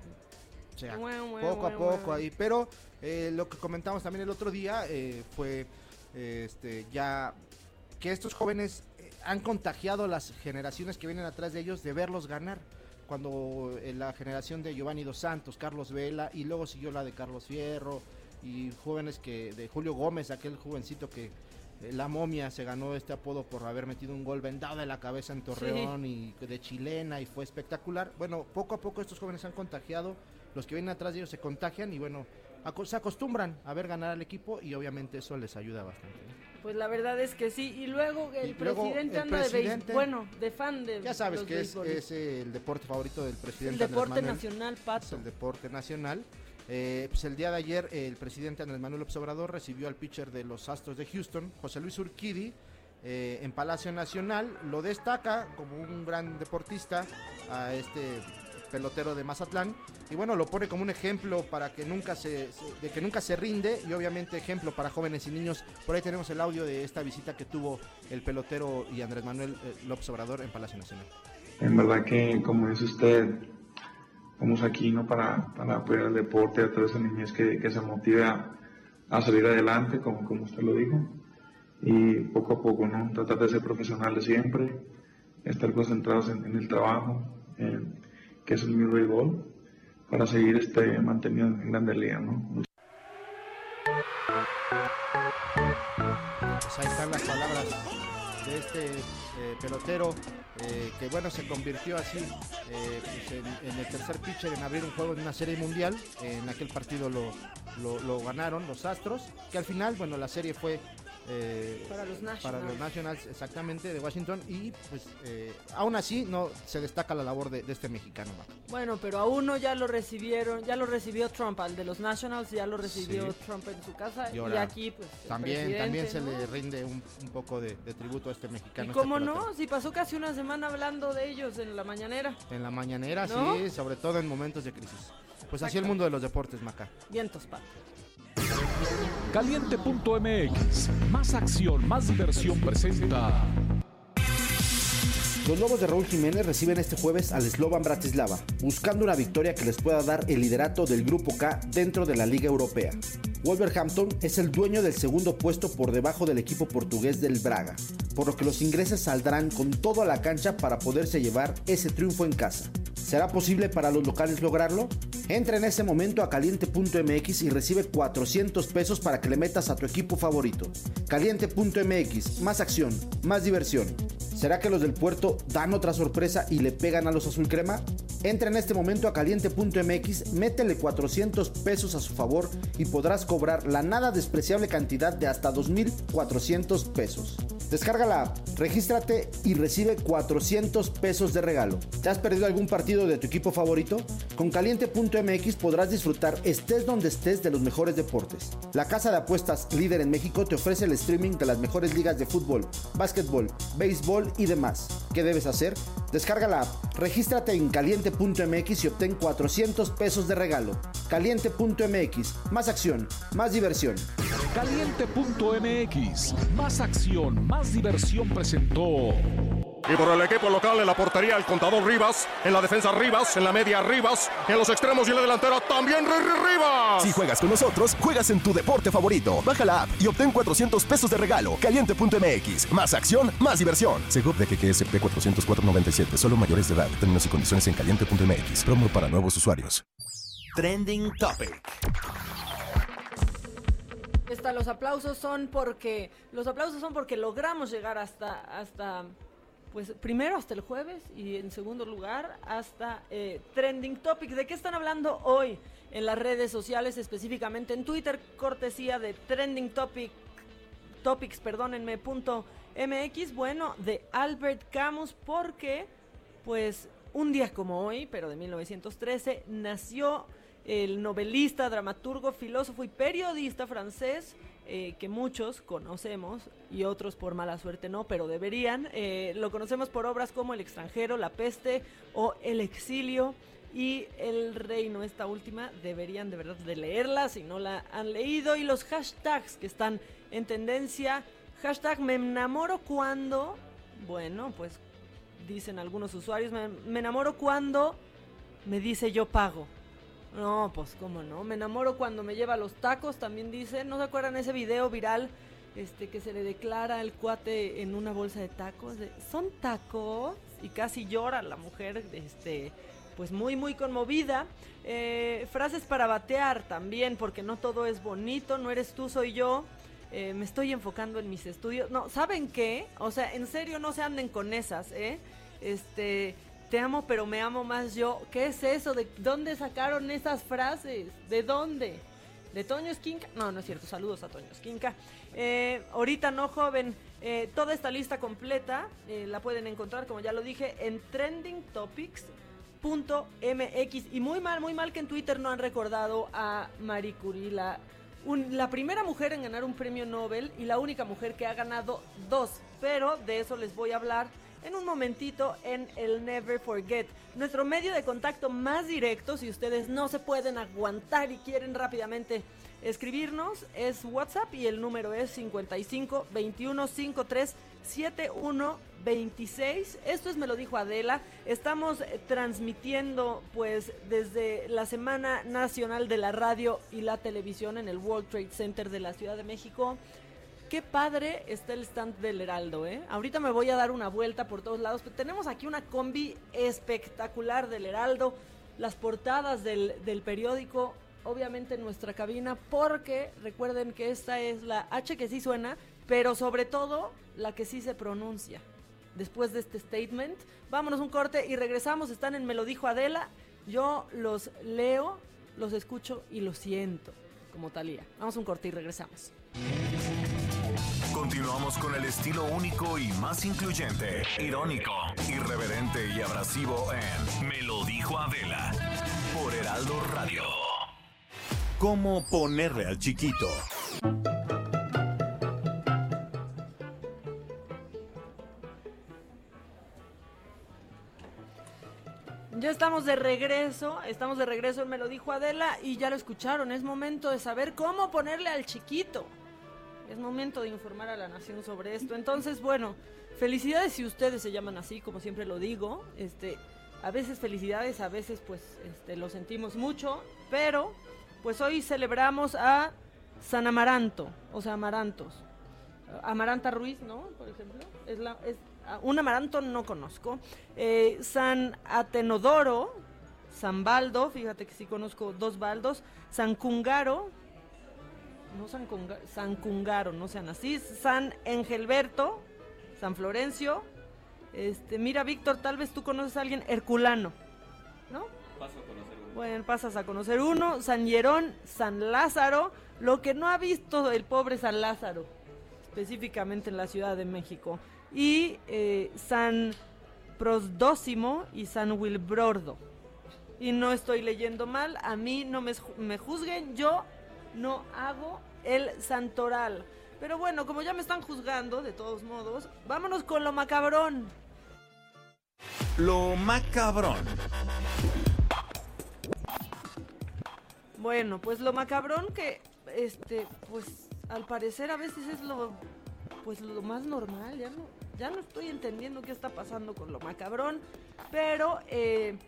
[1.40, 2.68] poco a poco ahí, pero
[3.00, 5.66] eh, lo que comentamos también el otro día eh, fue
[6.14, 7.34] este, ya
[8.00, 8.82] que estos jóvenes
[9.24, 12.58] han contagiado las generaciones que vienen atrás de ellos de verlos ganar.
[13.06, 17.44] Cuando la generación de Giovanni Dos Santos, Carlos Vela y luego siguió la de Carlos
[17.44, 18.00] Fierro,
[18.42, 23.12] y jóvenes que de Julio Gómez, aquel jovencito que eh, la momia se ganó este
[23.12, 27.20] apodo por haber metido un gol vendado en la cabeza en Torreón y de chilena
[27.20, 28.12] y fue espectacular.
[28.18, 30.16] Bueno, poco a poco estos jóvenes han contagiado,
[30.54, 32.26] los que vienen atrás de ellos se contagian y bueno,
[32.84, 36.18] se acostumbran a ver ganar al equipo y obviamente eso les ayuda bastante.
[36.62, 37.74] Pues la verdad es que sí.
[37.76, 42.52] Y luego el presidente anda de bueno, de fan de Ya sabes que es, el
[42.52, 43.84] deporte favorito del presidente.
[43.84, 45.16] El deporte nacional, Pato.
[45.16, 46.24] el deporte nacional.
[46.68, 50.30] Eh, pues el día de ayer el presidente Andrés Manuel López Obrador recibió al pitcher
[50.30, 52.52] de los Astros de Houston, José Luis Urquidi,
[53.02, 54.56] eh, en Palacio Nacional.
[54.70, 57.04] Lo destaca como un gran deportista
[57.50, 58.20] a este
[58.72, 59.74] pelotero de Mazatlán.
[60.10, 62.48] Y bueno lo pone como un ejemplo para que nunca se,
[62.80, 63.80] de que nunca se rinde.
[63.86, 65.64] Y obviamente ejemplo para jóvenes y niños.
[65.86, 67.78] Por ahí tenemos el audio de esta visita que tuvo
[68.10, 71.06] el pelotero y Andrés Manuel eh, López Obrador en Palacio Nacional.
[71.60, 73.28] En verdad que como dice usted
[74.42, 75.06] estamos aquí ¿no?
[75.06, 78.50] para, para apoyar el deporte, a toda esa niñez que, que se motive a,
[79.20, 80.98] salir adelante, como, como usted lo dijo,
[81.82, 83.08] y poco a poco, ¿no?
[83.12, 84.80] tratar de ser profesionales siempre,
[85.44, 87.22] estar concentrados en, el trabajo,
[88.44, 89.44] que es el mi gol,
[90.10, 92.20] para seguir este, manteniendo en grande liga.
[92.20, 92.62] ¿no?
[95.54, 97.64] Pues ahí están las palabras
[98.46, 100.14] de este eh, pelotero
[100.60, 104.82] eh, que bueno se convirtió así eh, pues en, en el tercer pitcher en abrir
[104.84, 107.32] un juego de una serie mundial en aquel partido lo-
[108.00, 110.80] lo ganaron los Astros que al final bueno la serie fue
[111.28, 112.64] eh, Para los para Nationals.
[112.66, 117.50] los Nationals exactamente de Washington y pues eh, aún así no se destaca la labor
[117.50, 118.46] de, de este mexicano Mac.
[118.68, 122.50] Bueno, pero a uno ya lo recibieron, ya lo recibió Trump, al de los Nationals
[122.50, 123.38] ya lo recibió Sí.
[123.46, 127.28] Trump en su casa Y y, aquí pues también también se le rinde un, un
[127.28, 130.34] poco de, de tributo a este Y mexicano este cómo no, si pasó casi una
[130.34, 132.34] semana hablando de ellos en la mañanera.
[132.50, 133.56] En la mañanera, ¿No?
[133.56, 134.98] sí, sobre todo en momentos de crisis.
[135.50, 136.88] Pues así el mundo de los deportes, Maca.
[137.10, 137.62] Vientos, Pato.
[139.32, 143.44] Caliente.mx, más acción, más diversión presenta.
[145.48, 149.64] Los Lobos de Raúl Jiménez reciben este jueves al Slovan Bratislava, buscando una victoria que
[149.64, 152.92] les pueda dar el liderato del Grupo K dentro de la Liga Europea.
[153.44, 157.74] Wolverhampton es el dueño del segundo puesto por debajo del equipo portugués del Braga,
[158.14, 161.90] por lo que los ingleses saldrán con todo a la cancha para poderse llevar ese
[161.90, 162.70] triunfo en casa.
[162.94, 164.88] ¿Será posible para los locales lograrlo?
[165.28, 169.76] Entra en ese momento a caliente.mx y recibe 400 pesos para que le metas a
[169.76, 170.70] tu equipo favorito.
[171.08, 173.88] Caliente.mx, más acción, más diversión.
[174.34, 177.80] ¿Será que los del puerto dan otra sorpresa y le pegan a los azul crema?
[178.22, 183.66] Entra en este momento a caliente.mx, métele 400 pesos a su favor y podrás cobrar
[183.66, 187.36] la nada despreciable cantidad de hasta 2.400 pesos.
[187.72, 191.78] Descarga la app, regístrate y recibe 400 pesos de regalo.
[192.02, 193.96] ¿Te has perdido algún partido de tu equipo favorito?
[194.36, 198.50] Con caliente.mx podrás disfrutar estés donde estés de los mejores deportes.
[198.74, 202.18] La casa de apuestas líder en México te ofrece el streaming de las mejores ligas
[202.18, 203.46] de fútbol, básquetbol,
[203.78, 205.06] béisbol y demás.
[205.14, 205.74] ¿Qué debes hacer?
[206.12, 210.78] Descarga la app, regístrate en caliente.mx y obtén 400 pesos de regalo.
[211.08, 213.96] Caliente.mx, más acción, más diversión.
[214.54, 219.71] Caliente.mx, más acción, más diversión presentó.
[219.88, 223.36] Y por el equipo local en la portería el contador Rivas, en la defensa Rivas,
[223.36, 227.02] en la media Rivas, en los extremos y en la delantera también Rivas.
[227.02, 229.42] Si juegas con nosotros, juegas en tu deporte favorito.
[229.44, 231.56] Baja la app y obtén 400 pesos de regalo.
[231.60, 232.70] Caliente.mx.
[232.72, 234.02] Más acción, más diversión.
[234.08, 236.16] Segov de KKSP 404.97.
[236.16, 236.88] Solo mayores de edad.
[237.00, 238.64] Términos y condiciones en caliente.mx.
[238.64, 239.84] Promo para nuevos usuarios.
[240.54, 241.60] Trending Topic.
[244.28, 249.04] Esta, los aplausos son porque los aplausos son porque logramos llegar hasta hasta
[249.72, 254.30] pues primero hasta el jueves y en segundo lugar hasta eh, trending topic.
[254.30, 255.58] ¿De qué están hablando hoy
[255.90, 260.10] en las redes sociales, específicamente en Twitter, cortesía de trending topic
[261.02, 262.44] topics, perdónenme, punto
[262.76, 265.86] MX, bueno, de Albert Camus, porque,
[266.44, 270.24] pues, un día como hoy, pero de 1913, nació
[270.64, 274.36] el novelista, dramaturgo, filósofo y periodista francés,
[274.74, 278.88] eh, que muchos conocemos y otros por mala suerte no, pero deberían.
[278.94, 281.82] Eh, lo conocemos por obras como El extranjero, La peste
[282.14, 283.34] o El exilio
[283.74, 285.02] y El reino.
[285.02, 288.56] Esta última deberían de verdad de leerla si no la han leído.
[288.56, 291.22] Y los hashtags que están en tendencia.
[291.60, 293.58] Hashtag me enamoro cuando,
[294.08, 294.80] bueno, pues
[295.46, 297.94] dicen algunos usuarios, me, me enamoro cuando
[298.64, 299.66] me dice yo pago.
[300.34, 301.44] No, pues cómo no.
[301.44, 303.84] Me enamoro cuando me lleva los tacos, también dice.
[303.84, 305.28] ¿No se acuerdan ese video viral
[305.76, 308.98] este que se le declara el cuate en una bolsa de tacos?
[308.98, 310.36] De, ¿Son tacos?
[310.62, 312.72] Y casi llora la mujer, este,
[313.16, 314.46] pues muy, muy conmovida.
[314.84, 319.64] Eh, frases para batear también, porque no todo es bonito, no eres tú, soy yo.
[320.12, 321.90] Eh, me estoy enfocando en mis estudios.
[321.90, 322.86] No, ¿saben qué?
[322.98, 325.18] O sea, en serio no se anden con esas, ¿eh?
[325.60, 326.34] Este,
[326.72, 328.22] te amo pero me amo más yo.
[328.30, 328.94] ¿Qué es eso?
[328.94, 331.08] ¿De dónde sacaron esas frases?
[331.28, 331.98] ¿De dónde?
[332.54, 333.28] ¿De Toño Esquinca?
[333.34, 333.86] No, no es cierto.
[333.86, 334.94] Saludos a Toño Esquinca.
[335.34, 336.96] Eh, ahorita no, joven.
[337.20, 344.06] Eh, toda esta lista completa eh, la pueden encontrar, como ya lo dije, en trendingtopics.mx.
[344.10, 347.80] Y muy mal, muy mal que en Twitter no han recordado a Marie Curie, la,
[348.24, 352.02] la primera mujer en ganar un premio Nobel y la única mujer que ha ganado
[352.30, 352.62] dos.
[352.80, 354.28] Pero de eso les voy a hablar
[354.64, 357.06] en un momentito en el Never Forget.
[357.34, 362.42] Nuestro medio de contacto más directo, si ustedes no se pueden aguantar y quieren rápidamente
[362.82, 369.98] escribirnos, es WhatsApp y el número es 55 21 53 71 26.
[370.06, 371.20] Esto es Me lo dijo Adela.
[371.46, 371.98] Estamos
[372.28, 378.28] transmitiendo pues desde la Semana Nacional de la Radio y la Televisión en el World
[378.28, 379.96] Trade Center de la Ciudad de México.
[380.72, 383.02] Qué padre está el stand del Heraldo, ¿eh?
[383.10, 386.34] Ahorita me voy a dar una vuelta por todos lados, pero tenemos aquí una combi
[386.54, 388.32] espectacular del Heraldo,
[388.78, 394.88] las portadas del, del periódico obviamente en nuestra cabina, porque recuerden que esta es la
[394.90, 398.58] H que sí suena, pero sobre todo la que sí se pronuncia.
[399.14, 400.38] Después de este statement,
[400.70, 402.08] vámonos un corte y regresamos.
[402.08, 403.28] Están en Me lo dijo Adela.
[403.66, 405.18] Yo los leo,
[405.58, 407.12] los escucho y los siento,
[407.52, 408.06] como Talía.
[408.18, 409.32] Vamos un corte y regresamos.
[411.22, 414.90] Continuamos con el estilo único y más incluyente, irónico,
[415.28, 418.72] irreverente y abrasivo en Me lo dijo Adela
[419.32, 420.42] por Heraldo Radio.
[421.78, 423.46] ¿Cómo ponerle al chiquito?
[432.58, 436.72] Ya estamos de regreso, estamos de regreso, me lo dijo Adela y ya lo escucharon,
[436.72, 439.24] es momento de saber cómo ponerle al chiquito.
[440.12, 442.14] Es momento de informar a la nación sobre esto.
[442.14, 442.94] Entonces, bueno,
[443.38, 446.04] felicidades si ustedes se llaman así, como siempre lo digo.
[446.18, 446.58] Este,
[447.02, 450.92] a veces felicidades, a veces pues este, lo sentimos mucho, pero
[451.42, 452.92] pues hoy celebramos a
[453.40, 455.42] San Amaranto, o sea, Amarantos.
[456.22, 457.28] Amaranta Ruiz, ¿no?
[457.38, 458.58] Por ejemplo, es la, es,
[459.00, 460.38] un amaranto no conozco.
[460.76, 462.94] Eh, San Atenodoro,
[463.50, 466.02] San Baldo, fíjate que sí conozco dos baldos.
[466.30, 467.30] San Cungaro,
[468.58, 468.86] no San,
[469.32, 470.78] San Cungaro, no sean así.
[470.78, 472.40] San Engelberto,
[473.00, 473.82] San Florencio.
[474.52, 477.32] Este, mira, Víctor, tal vez tú conoces a alguien, Herculano,
[478.10, 478.26] ¿no?
[478.58, 479.34] Paso a conocer uno.
[479.34, 480.82] Bueno, pasas a conocer uno.
[480.82, 485.24] San Hierón, San Lázaro, lo que no ha visto el pobre San Lázaro,
[485.82, 487.78] específicamente en la Ciudad de México.
[488.14, 489.72] Y eh, San
[490.38, 492.76] Prosdócimo y San Wilbrordo.
[493.58, 497.04] Y no estoy leyendo mal, a mí no me, me juzguen, yo
[497.54, 499.84] no hago el santoral.
[500.20, 504.28] Pero bueno, como ya me están juzgando, de todos modos, vámonos con lo macabrón.
[505.98, 507.18] Lo macabrón.
[510.98, 512.60] Bueno, pues lo macabrón que,
[512.94, 515.72] este, pues al parecer a veces es lo,
[516.44, 517.86] pues lo más normal, ya no,
[518.16, 520.80] ya no estoy entendiendo qué está pasando con lo macabrón,
[521.32, 522.38] pero, eh,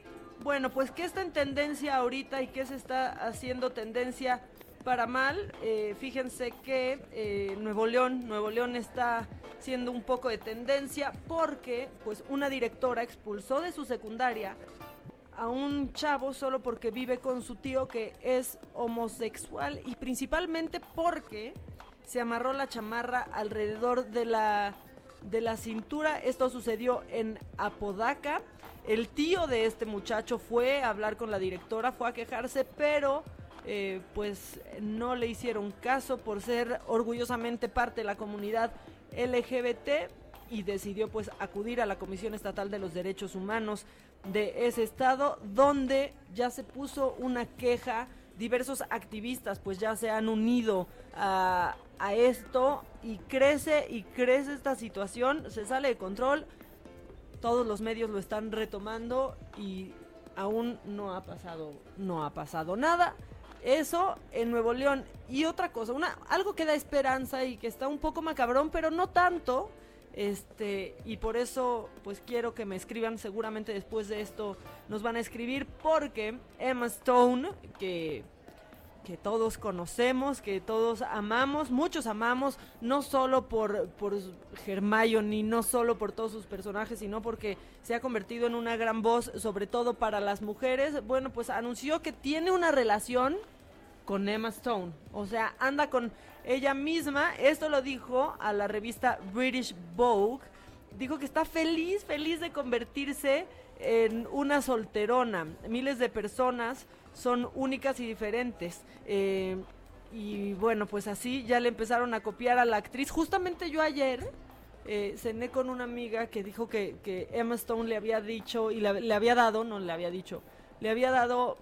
[0.45, 4.40] bueno, pues qué está en tendencia ahorita y qué se está haciendo tendencia
[4.85, 5.53] para mal.
[5.62, 9.27] Eh, fíjense que eh, Nuevo León, Nuevo León está
[9.59, 14.57] siendo un poco de tendencia porque pues una directora expulsó de su secundaria
[15.37, 21.55] a un chavo solo porque vive con su tío que es homosexual y principalmente porque
[22.07, 24.75] se amarró la chamarra alrededor de la
[25.23, 26.18] de la cintura.
[26.18, 28.42] Esto sucedió en Apodaca.
[28.87, 33.25] El tío de este muchacho fue a hablar con la directora, fue a quejarse, pero
[33.66, 38.72] eh, pues no le hicieron caso por ser orgullosamente parte de la comunidad
[39.16, 40.11] LGBT
[40.50, 43.87] y decidió pues acudir a la Comisión Estatal de los Derechos Humanos
[44.33, 48.09] de ese estado donde ya se puso una queja.
[48.38, 54.74] Diversos activistas pues ya se han unido a, a, esto y crece y crece esta
[54.74, 56.44] situación, se sale de control,
[57.40, 59.92] todos los medios lo están retomando y
[60.37, 63.14] aún no ha pasado, no ha pasado nada.
[63.64, 65.05] Eso en Nuevo León.
[65.29, 68.90] Y otra cosa, una, algo que da esperanza y que está un poco macabrón, pero
[68.90, 69.70] no tanto.
[70.12, 73.16] Este, y por eso, pues quiero que me escriban.
[73.16, 74.59] Seguramente después de esto
[74.90, 75.66] nos van a escribir.
[75.66, 78.22] Porque Emma Stone, que,
[79.03, 84.14] que todos conocemos, que todos amamos, muchos amamos, no solo por, por
[84.66, 89.00] Hermione, no solo por todos sus personajes, sino porque se ha convertido en una gran
[89.00, 91.05] voz, sobre todo para las mujeres.
[91.07, 93.38] Bueno, pues anunció que tiene una relación
[94.05, 94.93] con Emma Stone.
[95.12, 96.12] O sea, anda con
[96.45, 97.35] ella misma.
[97.37, 100.45] Esto lo dijo a la revista British Vogue.
[100.99, 103.47] Dijo que está feliz, feliz de convertirse
[103.81, 105.47] en una solterona.
[105.69, 108.83] Miles de personas son únicas y diferentes.
[109.07, 109.57] Eh,
[110.12, 113.11] y bueno, pues así ya le empezaron a copiar a la actriz.
[113.11, 114.31] Justamente yo ayer
[114.87, 119.14] eh, cené con una amiga que dijo que, Emma Stone le había dicho y le
[119.14, 120.43] había dado, no le había dicho,
[120.81, 121.57] le había dado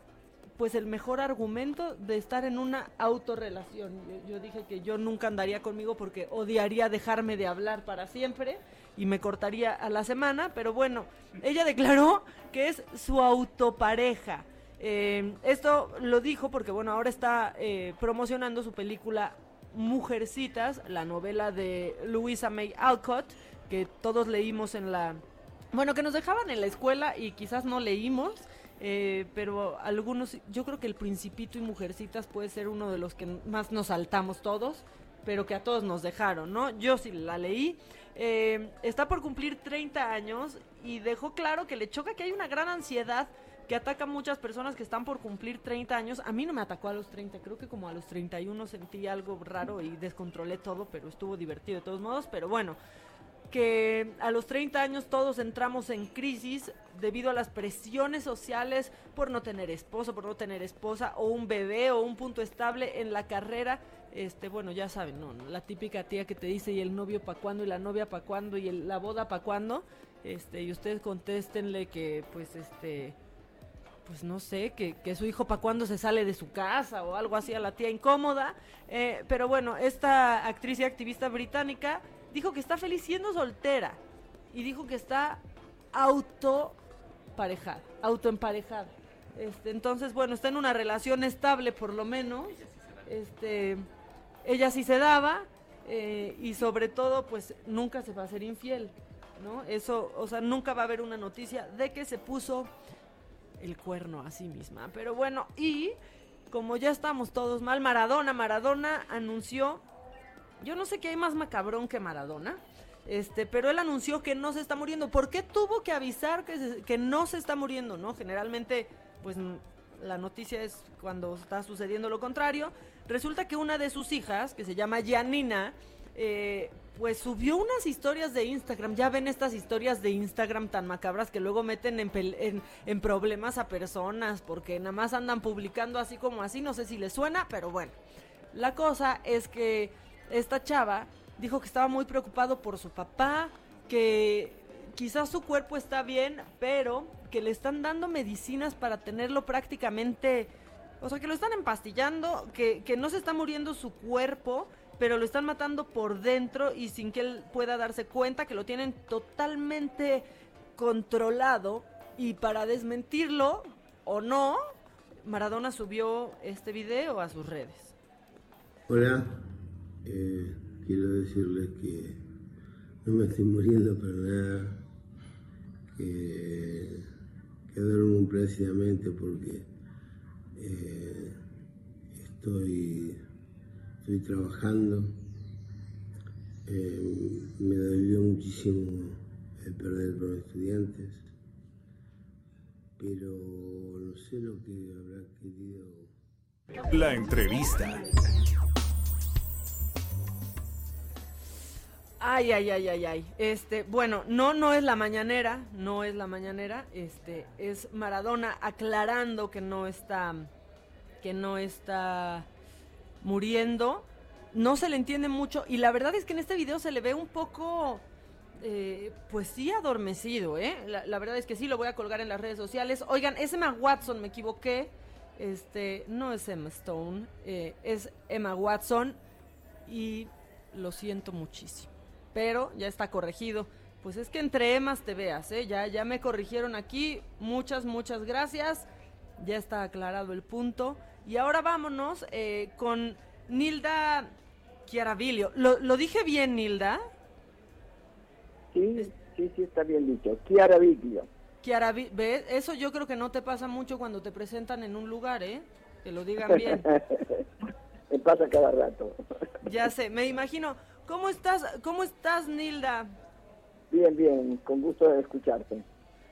[0.57, 3.93] pues el mejor argumento de estar en una autorrelación.
[4.09, 8.59] Yo, yo, dije que yo nunca andaría conmigo porque odiaría dejarme de hablar para siempre
[8.97, 11.07] y me cortaría a la semana, pero bueno,
[11.43, 14.45] ella declaró que es su autopareja.
[14.79, 19.33] Eh, esto lo dijo porque bueno, ahora está eh, promocionando su película
[19.75, 23.25] Mujercitas, la novela de Louisa May Alcott,
[23.71, 25.15] que todos leímos en la...
[25.73, 28.35] Bueno, que nos dejaban en la escuela y quizás no leímos.
[28.85, 33.15] Eh, pero algunos, yo creo que el Principito y Mujercitas puede ser uno de los
[33.15, 34.83] que más nos saltamos todos,
[35.25, 36.77] pero que a todos nos dejaron, ¿no?
[36.81, 37.79] Yo sí la leí.
[38.17, 42.49] Eh, está por cumplir 30 años y dejó claro que le choca que hay una
[42.49, 43.29] gran ansiedad
[43.69, 46.21] que ataca a muchas personas que están por cumplir 30 años.
[46.25, 49.07] A mí no me atacó a los 30, creo que como a los 31 sentí
[49.07, 52.27] algo raro y descontrolé todo, pero estuvo divertido de todos modos.
[52.27, 52.77] Pero bueno,
[53.53, 59.31] que a los 30 años todos entramos en crisis debido a las presiones sociales por
[59.31, 63.13] no tener esposo, por no tener esposa o un bebé o un punto estable en
[63.13, 63.79] la carrera.
[64.13, 65.33] Este, bueno, ya saben, ¿no?
[65.49, 68.25] la típica tía que te dice y el novio para cuándo y la novia para
[68.25, 69.85] cuándo y la boda para cuándo.
[70.25, 73.15] Este, y ustedes contéstenle que pues este
[74.07, 77.15] pues no sé, que, que su hijo para cuándo se sale de su casa o
[77.15, 78.55] algo así a la tía incómoda.
[78.89, 82.01] Eh, pero bueno, esta actriz y activista británica
[82.33, 83.93] dijo que está feliz siendo soltera
[84.55, 85.39] y dijo que está
[85.93, 88.89] autoparejada, autoemparejada.
[89.39, 92.47] Este, entonces, bueno, está en una relación estable por lo menos.
[93.09, 93.77] Este,
[94.45, 95.43] ella sí se daba
[95.89, 98.91] eh, y sobre todo, pues nunca se va a ser infiel,
[99.43, 99.63] ¿no?
[99.65, 102.67] Eso, o sea, nunca va a haber una noticia de que se puso
[103.61, 104.91] el cuerno a sí misma.
[104.93, 105.93] Pero bueno, y
[106.51, 109.81] como ya estamos todos mal, Maradona, Maradona anunció
[110.65, 112.57] yo no sé qué hay más macabrón que Maradona.
[113.07, 115.11] Este, pero él anunció que no se está muriendo.
[115.11, 117.97] ¿Por qué tuvo que avisar que, que no se está muriendo?
[117.97, 118.15] ¿No?
[118.15, 118.87] Generalmente,
[119.23, 119.37] pues
[120.03, 122.73] la noticia es cuando está sucediendo lo contrario.
[123.09, 125.73] Resulta que una de sus hijas, que se llama Janina,
[126.15, 128.95] eh, pues subió unas historias de Instagram.
[128.95, 133.59] Ya ven estas historias de Instagram tan macabras que luego meten en, en, en, problemas
[133.59, 136.61] a personas porque nada más andan publicando así como así.
[136.61, 137.93] No sé si les suena, pero bueno.
[138.55, 139.91] La cosa es que
[140.31, 141.07] esta chava
[141.39, 143.49] dijo que estaba muy preocupado por su papá,
[143.89, 144.53] que
[144.95, 150.49] quizás su cuerpo está bien, pero que le están dando medicinas para tenerlo prácticamente,
[151.01, 155.17] o sea, que lo están empastillando, que, que no se está muriendo su cuerpo, pero
[155.17, 158.93] lo están matando por dentro y sin que él pueda darse cuenta, que lo tienen
[159.09, 160.23] totalmente
[160.77, 161.83] controlado.
[162.19, 163.63] Y para desmentirlo
[164.05, 164.59] o no,
[165.25, 167.97] Maradona subió este video a sus redes.
[170.05, 170.55] Eh,
[170.87, 172.15] quiero decirles que
[173.07, 174.87] no me estoy muriendo para nada,
[175.97, 177.03] que,
[177.75, 179.63] que duermo plácidamente porque
[180.57, 181.33] eh,
[182.25, 183.17] estoy,
[184.01, 185.05] estoy trabajando.
[186.67, 188.93] Eh, me dolió muchísimo
[189.65, 191.11] el perder los estudiantes,
[192.99, 195.83] pero no sé lo que habrá querido.
[196.93, 198.03] La entrevista.
[202.25, 203.27] Ay, ay, ay, ay, ay.
[203.37, 209.51] Este, bueno, no, no es la mañanera, no es la mañanera, este, es Maradona aclarando
[209.51, 210.33] que no está,
[211.21, 212.45] que no está
[213.25, 214.05] muriendo.
[214.55, 217.01] No se le entiende mucho y la verdad es que en este video se le
[217.01, 217.99] ve un poco,
[218.63, 220.77] eh, pues sí, adormecido, ¿eh?
[220.87, 223.03] La, verdad es que sí, lo voy a colgar en las redes sociales.
[223.09, 224.89] Oigan, es Emma Watson, me equivoqué.
[225.41, 229.17] Este, no es Emma Stone, eh, es Emma Watson
[229.89, 230.29] y
[230.75, 231.92] lo siento muchísimo
[232.35, 233.67] pero ya está corregido.
[234.03, 235.67] Pues es que entre Emas te veas, ¿eh?
[235.67, 237.23] Ya, ya me corrigieron aquí.
[237.39, 238.87] Muchas, muchas gracias.
[239.47, 240.97] Ya está aclarado el punto.
[241.27, 243.17] Y ahora vámonos eh, con
[243.49, 244.29] Nilda
[244.87, 245.53] Chiaravilio.
[245.55, 247.01] ¿Lo, ¿Lo dije bien, Nilda?
[248.75, 249.05] Sí,
[249.37, 250.37] sí, sí está bien dicho.
[250.49, 251.25] Chiaravilio.
[252.13, 252.45] ¿ves?
[252.49, 255.63] Eso yo creo que no te pasa mucho cuando te presentan en un lugar, ¿eh?
[256.03, 256.83] Que lo digan bien.
[258.11, 259.15] me pasa cada rato.
[259.71, 260.77] ya sé, me imagino.
[261.07, 263.07] ¿Cómo estás, cómo estás, Nilda?
[263.91, 265.83] Bien, bien, con gusto de escucharte.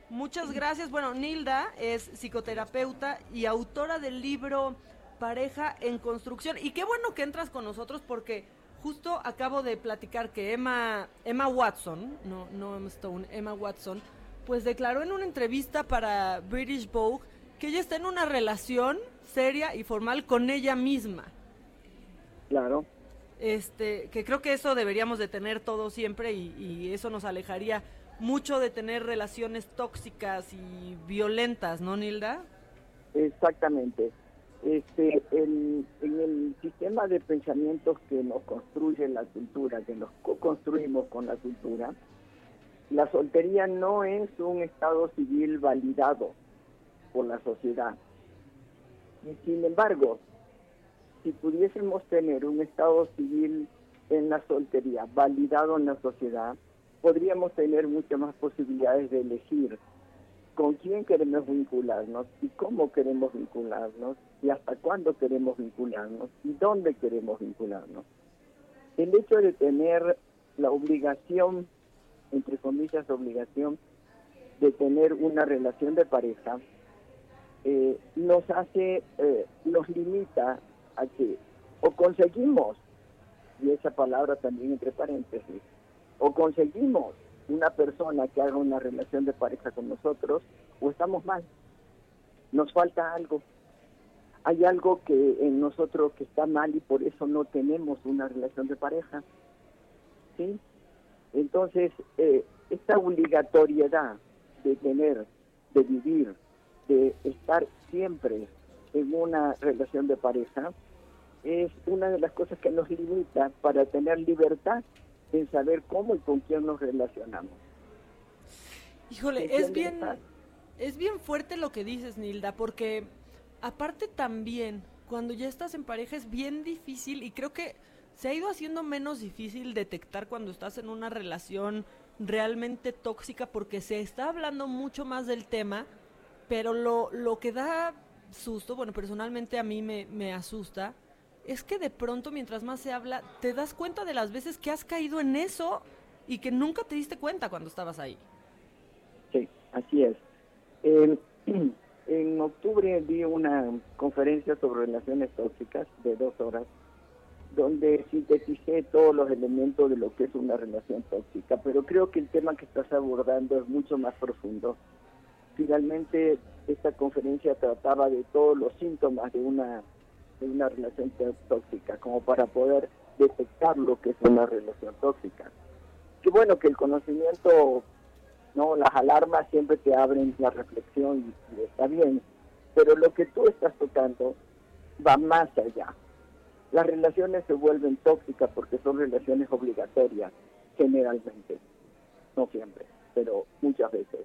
[0.09, 0.90] Muchas gracias.
[0.90, 4.76] Bueno, Nilda es psicoterapeuta y autora del libro
[5.18, 6.56] Pareja en Construcción.
[6.59, 8.44] Y qué bueno que entras con nosotros porque
[8.83, 14.00] justo acabo de platicar que Emma, Emma Watson, no, no Emma Stone, Emma Watson,
[14.46, 17.24] pues declaró en una entrevista para British Vogue
[17.59, 18.98] que ella está en una relación
[19.35, 21.24] seria y formal con ella misma.
[22.48, 22.85] Claro
[23.40, 27.83] este, que creo que eso deberíamos de tener todo siempre y, eso nos alejaría
[28.18, 32.42] mucho de tener relaciones tóxicas y violentas, ¿no, Nilda?
[33.14, 34.10] Exactamente.
[34.62, 41.27] Este, en el sistema de pensamientos que nos construye la cultura, que nos co-construimos con
[41.27, 41.94] la cultura,
[42.90, 46.33] la soltería no es un estado civil validado
[47.14, 47.94] por la sociedad.
[49.25, 50.19] Y sin embargo,
[51.23, 53.68] si pudiésemos tener un estado civil
[54.08, 56.56] en la soltería validado en la sociedad,
[57.00, 59.79] podríamos tener muchas más posibilidades de elegir
[60.54, 66.94] con quién queremos vincularnos y cómo queremos vincularnos y hasta cuándo queremos vincularnos y dónde
[66.94, 68.04] queremos vincularnos.
[68.96, 70.18] El hecho de tener
[70.58, 71.66] la obligación,
[72.33, 73.79] entre comillas obligación,
[74.60, 76.58] de tener una relación de pareja,
[77.64, 80.60] eh, nos hace, eh, nos limita
[81.07, 81.37] que
[81.81, 82.77] o conseguimos,
[83.63, 85.63] y esa palabra también entre paréntesis,
[86.19, 87.15] o conseguimos
[87.48, 90.42] una persona que haga una relación de pareja con nosotros,
[90.81, 91.42] o estamos mal.
[92.53, 93.42] Nos falta algo.
[94.44, 98.69] Hay algo que en nosotros que está mal y por eso no tenemos una relación
[98.69, 99.23] de pareja.
[100.37, 100.59] ¿Sí?
[101.33, 104.17] Entonces, eh, esta obligatoriedad
[104.65, 105.27] de tener,
[105.75, 106.35] de vivir,
[106.88, 108.48] de estar siempre
[108.94, 110.73] en una relación de pareja,
[111.44, 114.82] es una de las cosas que nos limita para tener libertad
[115.32, 117.52] en saber cómo y con quién nos relacionamos.
[119.10, 120.00] Híjole, es bien,
[120.78, 123.04] es bien fuerte lo que dices, Nilda, porque
[123.60, 127.74] aparte también, cuando ya estás en pareja es bien difícil y creo que
[128.14, 131.84] se ha ido haciendo menos difícil detectar cuando estás en una relación
[132.18, 135.86] realmente tóxica porque se está hablando mucho más del tema,
[136.48, 137.94] pero lo, lo que da
[138.30, 140.94] susto, bueno, personalmente a mí me, me asusta,
[141.46, 144.70] es que de pronto mientras más se habla, te das cuenta de las veces que
[144.70, 145.82] has caído en eso
[146.26, 148.16] y que nunca te diste cuenta cuando estabas ahí.
[149.32, 150.16] Sí, así es.
[152.06, 156.64] en octubre di una conferencia sobre relaciones tóxicas de dos horas,
[157.54, 162.20] donde sinteticé todos los elementos de lo que es una relación tóxica, pero creo que
[162.20, 164.76] el tema que estás abordando es mucho más profundo.
[165.56, 166.38] Finalmente,
[166.68, 169.82] esta conferencia trataba de todos los síntomas de una
[170.40, 171.12] de una relación
[171.48, 172.88] tóxica, como para poder
[173.18, 175.50] detectar lo que es una relación tóxica.
[176.22, 177.82] Qué bueno que el conocimiento,
[178.54, 182.22] no, las alarmas siempre te abren la reflexión y, está bien,
[182.74, 184.34] pero lo que tú estás tocando
[185.06, 185.94] va más allá.
[186.72, 190.32] Las relaciones se vuelven tóxicas porque son relaciones obligatorias,
[190.78, 191.58] generalmente,
[192.36, 194.20] no siempre, pero muchas veces.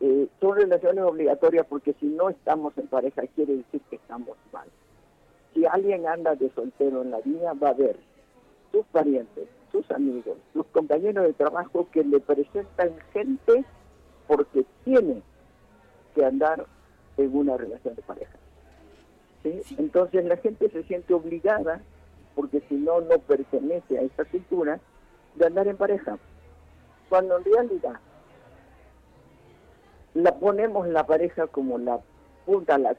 [0.00, 4.68] Eh, son relaciones obligatorias porque si no estamos en pareja quiere decir que estamos mal
[5.54, 7.96] si alguien anda de soltero en la vida, va a ver
[8.72, 13.64] sus parientes, sus amigos, sus compañeros de trabajo que le presentan gente
[14.26, 15.22] porque tiene
[16.14, 16.66] que andar
[17.16, 18.36] en una relación de pareja.
[19.76, 21.82] Entonces la gente se siente obligada,
[22.34, 24.80] porque si no, no pertenece a esta cultura,
[25.34, 26.18] de andar en pareja.
[27.08, 28.00] Cuando en realidad
[30.14, 32.00] la ponemos la pareja como la
[32.46, 32.96] punta, la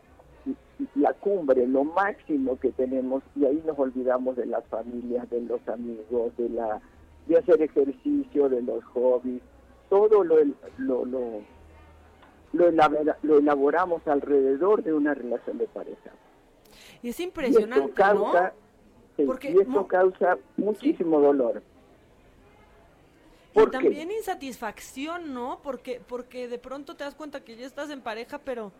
[0.95, 5.67] la cumbre, lo máximo que tenemos, y ahí nos olvidamos de las familias, de los
[5.67, 6.81] amigos, de la
[7.27, 9.41] de hacer ejercicio, de los hobbies,
[9.89, 10.37] todo lo,
[10.77, 11.41] lo, lo,
[12.53, 16.11] lo, elaboramos alrededor de una relación de pareja.
[17.01, 18.53] Y es impresionante, causa,
[19.25, 21.61] Porque, y esto causa muchísimo dolor.
[23.55, 25.59] y también insatisfacción, ¿no?
[25.63, 28.71] Porque, porque de pronto te das cuenta que ya estás en pareja, pero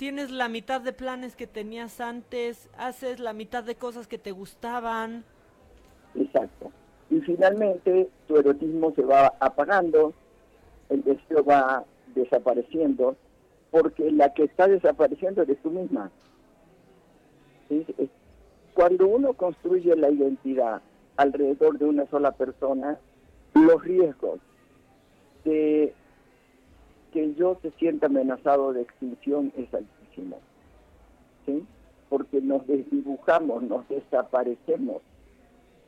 [0.00, 4.32] tienes la mitad de planes que tenías antes, haces la mitad de cosas que te
[4.32, 5.24] gustaban.
[6.14, 6.72] Exacto.
[7.10, 10.14] Y finalmente tu erotismo se va apagando,
[10.88, 11.84] el deseo va
[12.14, 13.14] desapareciendo,
[13.70, 16.10] porque la que está desapareciendo eres tú misma.
[18.72, 20.80] Cuando uno construye la identidad
[21.18, 22.98] alrededor de una sola persona,
[23.52, 24.40] los riesgos
[25.44, 25.92] de
[27.10, 30.38] que yo se sienta amenazado de extinción es altísimo.
[31.46, 31.64] ¿sí?
[32.08, 35.02] Porque nos desdibujamos, nos desaparecemos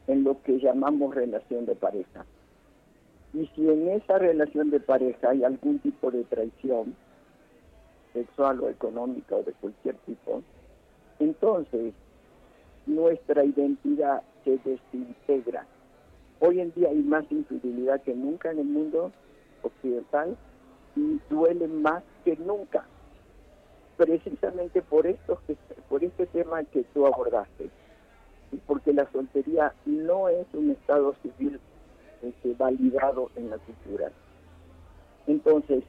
[0.07, 2.25] en lo que llamamos relación de pareja.
[3.35, 6.95] Y si en esa relación de pareja hay algún tipo de traición,
[8.13, 10.43] sexual o económica o de cualquier tipo,
[11.19, 11.95] entonces
[12.87, 15.67] nuestra identidad se desintegra.
[16.41, 19.13] Hoy en día hay más infidelidad que nunca en el mundo
[19.63, 20.37] occidental
[20.97, 22.85] y duele más que nunca,
[23.97, 25.41] precisamente por esto,
[25.89, 27.71] por este tema que tú abordaste,
[28.67, 31.59] porque la soltería no es un estado civil
[32.23, 34.13] este, validado en la cultura.
[35.27, 35.85] Entonces,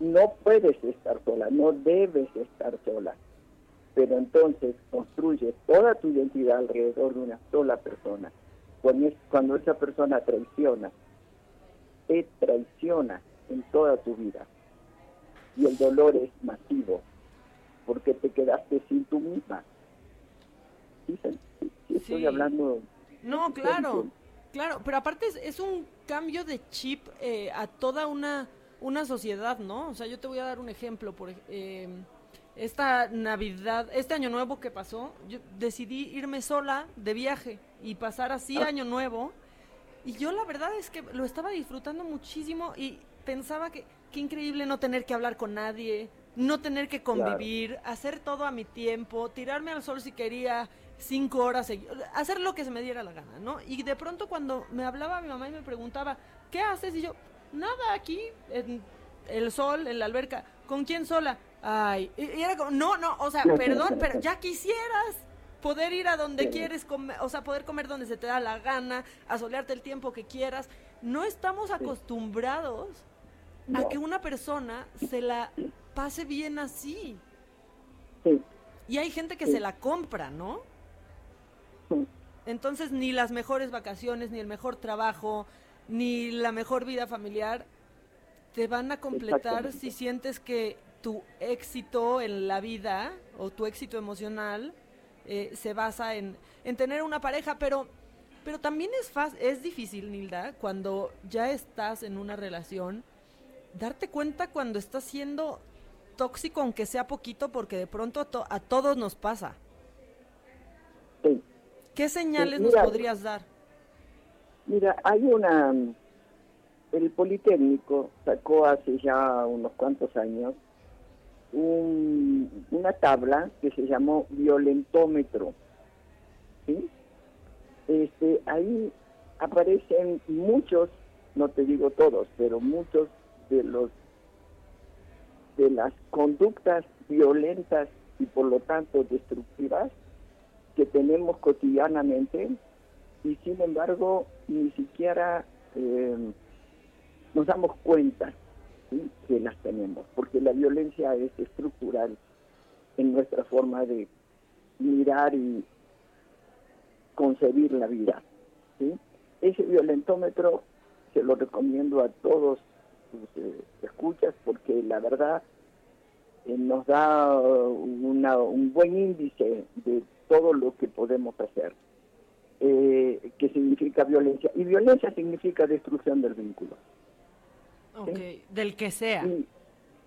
[0.00, 3.14] no puedes estar sola, no debes estar sola,
[3.94, 8.30] pero entonces construye toda tu identidad alrededor de una sola persona.
[8.80, 10.92] Cuando, cuando esa persona traiciona,
[12.06, 13.20] te traiciona
[13.50, 14.46] en toda tu vida.
[15.56, 17.02] Y el dolor es masivo,
[17.86, 19.62] porque te quedaste sin tu misma.
[21.06, 21.18] Sí,
[21.88, 22.80] estoy hablando...
[23.22, 24.06] No, claro,
[24.52, 28.48] claro, pero aparte es, un cambio de chip eh, a toda una,
[28.80, 29.88] una sociedad, ¿no?
[29.88, 31.88] O sea, yo te voy a dar un ejemplo, por eh,
[32.58, 38.32] esta Navidad, este año nuevo que pasó, yo decidí irme sola de viaje y pasar
[38.32, 38.66] así ah.
[38.66, 39.32] año nuevo.
[40.04, 44.64] Y yo la verdad es que lo estaba disfrutando muchísimo y pensaba que qué increíble
[44.64, 49.28] no tener que hablar con nadie, no tener que convivir, hacer todo a mi tiempo,
[49.28, 51.70] tirarme al sol si quería cinco horas,
[52.14, 53.60] hacer lo que se me diera la gana, ¿no?
[53.60, 56.16] Y de pronto cuando me hablaba mi mamá y me preguntaba,
[56.50, 56.94] ¿qué haces?
[56.94, 57.14] Y yo,
[57.52, 58.18] nada, aquí,
[58.48, 58.82] en
[59.28, 61.36] el sol, en la alberca, ¿con quién sola?
[61.60, 65.16] Ay, y era como, no, no, o sea, perdón, pero ya quisieras
[65.60, 68.58] poder ir a donde quieres comer, o sea, poder comer donde se te da la
[68.58, 70.70] gana, asolearte el tiempo que quieras.
[71.02, 73.04] No estamos acostumbrados
[73.74, 75.52] a que una persona se la
[75.94, 77.18] pase bien así.
[78.88, 80.62] Y hay gente que se la compra, ¿no?
[82.46, 85.46] Entonces ni las mejores vacaciones, ni el mejor trabajo,
[85.88, 87.66] ni la mejor vida familiar
[88.54, 93.98] te van a completar si sientes que tu éxito en la vida o tu éxito
[93.98, 94.74] emocional
[95.26, 97.86] eh, se basa en, en, tener una pareja, pero,
[98.44, 103.04] pero también es, es difícil, Nilda, cuando ya estás en una relación,
[103.78, 105.60] darte cuenta cuando estás siendo
[106.16, 109.54] tóxico, aunque sea poquito, porque de pronto a, a todos nos pasa.
[111.94, 113.42] ¿Qué señales nos podrías dar?
[114.66, 115.74] Mira, hay una...
[116.92, 120.54] El Politécnico sacó hace ya unos cuantos años
[121.52, 125.54] una tabla que se llamó violentómetro.
[126.66, 126.88] ¿sí?
[127.88, 128.92] Este, ahí
[129.38, 130.90] aparecen muchos,
[131.34, 133.08] no te digo todos, pero muchos
[133.50, 133.90] de los
[135.56, 137.88] de las conductas violentas
[138.18, 139.90] y por lo tanto destructivas
[140.76, 142.50] que tenemos cotidianamente
[143.24, 145.44] y sin embargo ni siquiera
[145.74, 146.16] eh,
[147.34, 148.32] nos damos cuenta
[149.26, 152.16] que las tenemos, porque la violencia es estructural
[152.96, 154.08] en nuestra forma de
[154.78, 155.64] mirar y
[157.14, 158.22] concebir la vida.
[159.40, 160.62] Ese violentómetro
[161.12, 162.58] se lo recomiendo a todos
[163.10, 165.42] sus eh, escuchas porque la verdad
[166.46, 171.72] eh, nos da un buen índice de todo lo que podemos hacer,
[172.60, 174.50] eh, que significa violencia.
[174.54, 176.76] Y violencia significa destrucción del vínculo.
[178.50, 179.24] Del que sea.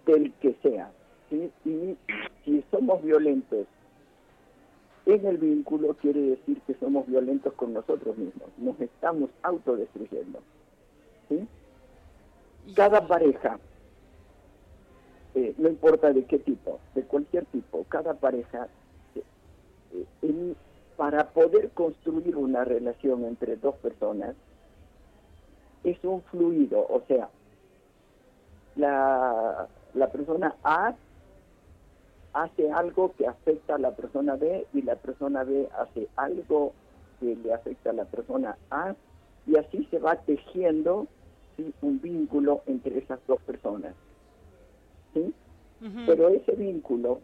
[0.05, 0.91] del que sea.
[1.29, 1.97] Y
[2.45, 3.67] si somos violentos
[5.05, 8.49] en el vínculo, quiere decir que somos violentos con nosotros mismos.
[8.57, 10.39] Nos estamos autodestruyendo.
[11.29, 11.47] ¿sí?
[12.75, 13.59] Cada pareja,
[15.35, 18.67] eh, no importa de qué tipo, de cualquier tipo, cada pareja
[20.95, 24.35] para poder construir una relación entre dos personas
[25.83, 27.29] es un fluido, o sea,
[28.75, 30.93] la, la persona A
[32.33, 36.73] hace algo que afecta a la persona B y la persona B hace algo
[37.19, 38.95] que le afecta a la persona A
[39.47, 41.07] y así se va tejiendo
[41.81, 43.93] un vínculo entre esas dos personas.
[45.13, 45.33] ¿sí?
[46.05, 47.21] Pero ese vínculo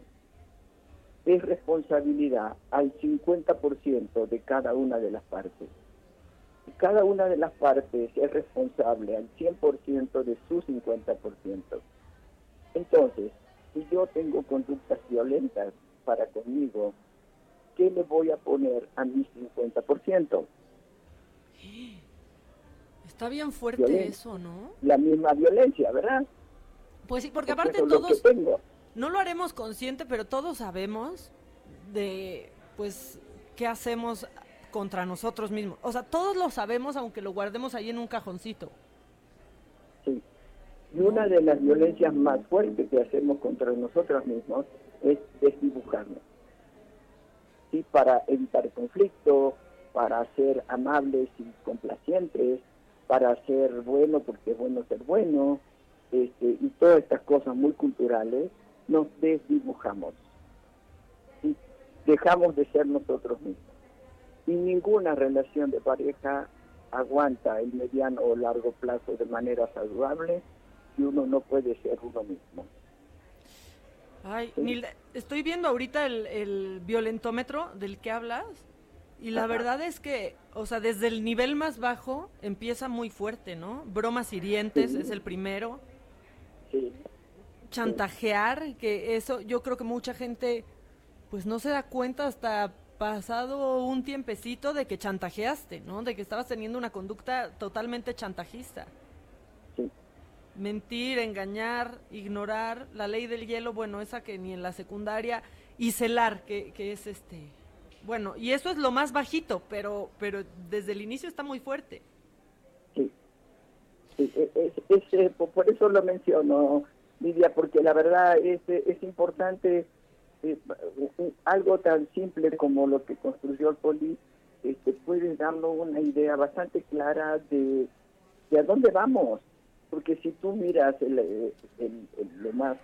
[1.24, 5.68] es responsabilidad al 50% de cada una de las partes.
[6.76, 11.62] Cada una de las partes es responsable al 100% de su 50%.
[12.74, 13.32] Entonces,
[13.74, 15.72] si yo tengo conductas violentas
[16.04, 16.92] para conmigo,
[17.76, 19.26] ¿qué le voy a poner a mi
[19.56, 20.44] 50%?
[23.18, 24.70] Está bien fuerte eso, ¿no?
[24.80, 26.24] La misma violencia, ¿verdad?
[27.08, 28.22] Pues sí, porque aparte todos...
[28.94, 31.32] No lo haremos consciente, pero todos sabemos
[31.92, 33.18] de, pues,
[33.56, 34.28] qué hacemos
[34.70, 35.80] contra nosotros mismos.
[35.82, 38.70] O sea, todos lo sabemos, aunque lo guardemos ahí en un cajoncito.
[40.04, 40.22] Sí.
[40.94, 44.64] Y una de las violencias más fuertes que hacemos contra nosotros mismos
[45.02, 46.20] es desdibujarnos.
[47.72, 47.84] ¿Sí?
[47.90, 49.56] Para evitar conflicto,
[49.92, 52.60] para ser amables y complacientes,
[53.08, 55.58] para ser bueno porque es bueno ser bueno,
[56.12, 58.50] este, y todas estas cosas muy culturales
[58.86, 60.14] nos desdibujamos.
[61.42, 61.56] y
[62.06, 63.64] Dejamos de ser nosotros mismos.
[64.46, 66.48] Y ninguna relación de pareja
[66.90, 70.40] aguanta el mediano o largo plazo de manera saludable
[70.96, 72.64] si uno no puede ser uno mismo.
[74.24, 74.52] Ay,
[75.14, 78.44] estoy viendo ahorita el, violentómetro del que hablas
[79.20, 83.56] y la verdad es que, o sea, desde el nivel más bajo empieza muy fuerte,
[83.56, 83.84] ¿no?
[83.86, 85.80] Bromas hirientes es el primero.
[86.70, 86.92] Sí
[87.70, 90.64] chantajear, que eso yo creo que mucha gente
[91.30, 96.02] pues no se da cuenta hasta pasado un tiempecito de que chantajeaste, ¿no?
[96.02, 98.86] De que estabas teniendo una conducta totalmente chantajista.
[100.56, 105.42] Mentir, engañar, ignorar, la ley del hielo, bueno, esa que ni en la secundaria,
[105.76, 107.57] y celar, que, que es este...
[108.04, 112.00] Bueno, y eso es lo más bajito, pero, pero desde el inicio está muy fuerte.
[112.94, 113.10] Sí.
[114.16, 114.32] sí
[115.12, 116.84] es, por eso lo menciono
[117.20, 119.86] Lidia, porque la verdad es, es importante
[120.42, 120.56] eh,
[121.44, 124.16] algo tan simple como lo que construyó el Poli,
[124.62, 127.86] este, puede darnos una idea bastante clara de,
[128.50, 129.40] de a dónde vamos.
[129.90, 131.52] Porque si tú miras, el,
[132.40, 132.76] lo más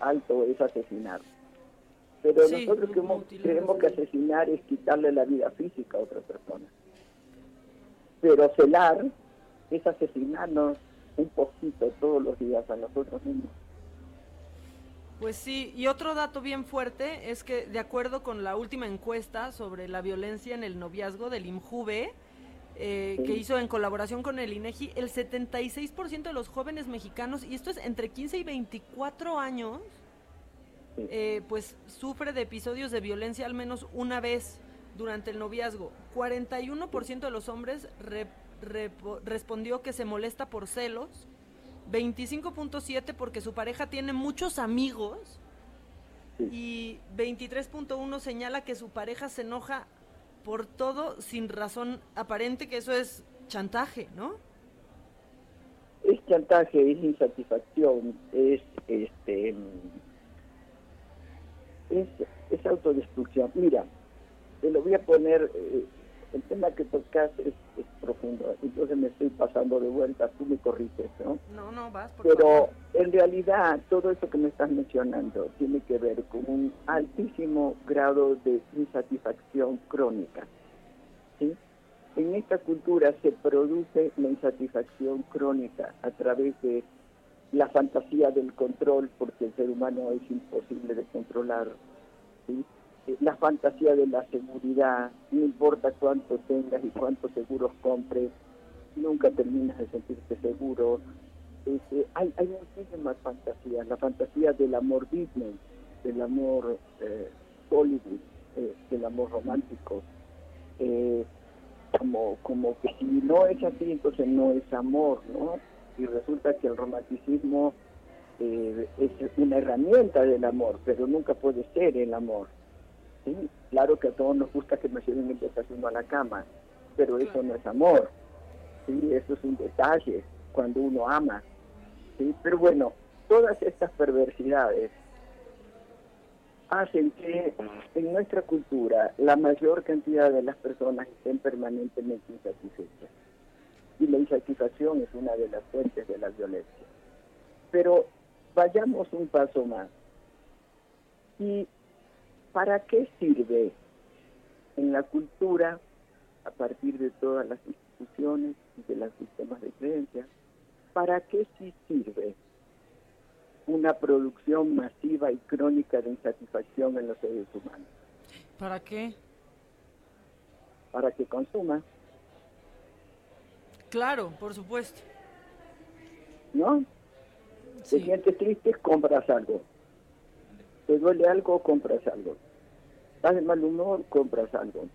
[0.00, 1.20] alto es asesinar.
[2.22, 6.66] Pero nosotros creemos, creemos que asesinar es quitarle la vida física a otra persona.
[8.20, 9.04] Pero celar
[9.70, 10.76] es asesinarnos
[11.16, 13.50] un poquito todos los días a nosotros mismos.
[15.20, 19.52] Pues sí, y otro dato bien fuerte es que de acuerdo con la última encuesta
[19.52, 22.12] sobre la violencia en el noviazgo del IMJUVE,
[22.74, 27.54] eh, que hizo en colaboración con el INEGI, el 76% de los jóvenes mexicanos, y
[27.54, 29.78] esto es entre 15 y 24 años,
[30.96, 34.60] eh, pues sufre de episodios de violencia al menos una vez
[34.96, 35.90] durante el noviazgo.
[36.14, 37.88] 41% de los hombres
[39.24, 41.26] respondió que se molesta por celos
[41.90, 45.40] 25.7 porque su pareja tiene muchos amigos
[46.38, 49.86] y 23.1 señala que su pareja se enoja
[50.44, 54.34] por todo sin razón aparente, que eso es chantaje, ¿no?
[56.02, 59.54] Es chantaje, es insatisfacción, es este
[61.92, 62.08] es,
[62.50, 63.50] es autodestrucción.
[63.54, 63.84] Mira,
[64.60, 65.84] te lo voy a poner eh,
[66.32, 67.52] el tema que tocas es,
[68.00, 71.38] profundo, entonces me estoy pasando de vuelta, tú me corriges, ¿no?
[71.54, 75.98] No, no, vas, por Pero en realidad todo eso que me estás mencionando tiene que
[75.98, 80.46] ver con un altísimo grado de insatisfacción crónica,
[81.38, 81.54] ¿sí?
[82.16, 86.82] En esta cultura se produce la insatisfacción crónica a través de
[87.52, 91.68] la fantasía del control, porque el ser humano es imposible de controlar,
[92.46, 92.64] ¿sí?
[93.06, 98.30] Eh, la fantasía de la seguridad, no importa cuánto tengas y cuántos seguros compres,
[98.96, 101.00] nunca terminas de sentirte seguro.
[101.66, 105.54] Este, hay, hay muchísimas fantasías, la fantasía del amor Disney,
[106.04, 107.28] del amor eh,
[107.70, 108.20] Hollywood,
[108.56, 110.02] eh, del amor romántico.
[110.78, 111.24] Eh,
[111.98, 115.56] como, como que si no es así, entonces no es amor, ¿no?
[115.98, 117.74] Y resulta que el romanticismo
[118.40, 122.48] es una herramienta del amor, pero nunca puede ser el amor.
[123.70, 126.44] Claro que a todos nos gusta que nos lleven el desayuno a la cama,
[126.96, 128.10] pero eso no es amor.
[128.86, 131.42] Sí, eso es un detalle cuando uno ama.
[132.18, 132.92] Sí, pero bueno,
[133.28, 134.90] todas estas perversidades
[136.68, 137.54] hacen que
[137.94, 143.10] en nuestra cultura la mayor cantidad de las personas estén permanentemente insatisfechas.
[143.98, 146.86] Y la insatisfacción es una de las fuentes de la violencia.
[147.70, 148.06] Pero
[148.54, 149.88] vayamos un paso más.
[151.38, 151.66] Y
[152.52, 153.72] ¿Para qué sirve
[154.76, 155.80] en la cultura,
[156.44, 160.26] a partir de todas las instituciones y de los sistemas de creencia,
[160.92, 162.34] para qué sí sirve
[163.66, 167.88] una producción masiva y crónica de insatisfacción en los seres humanos?
[168.58, 169.14] ¿Para qué?
[170.90, 171.82] Para que consuma.
[173.92, 175.00] Claro, por supuesto.
[176.52, 176.84] ¿No?
[177.84, 179.62] Si Te sientes triste, compras algo
[180.86, 182.36] te duele algo, compras algo.
[183.16, 184.86] Estás de mal humor, compras algo.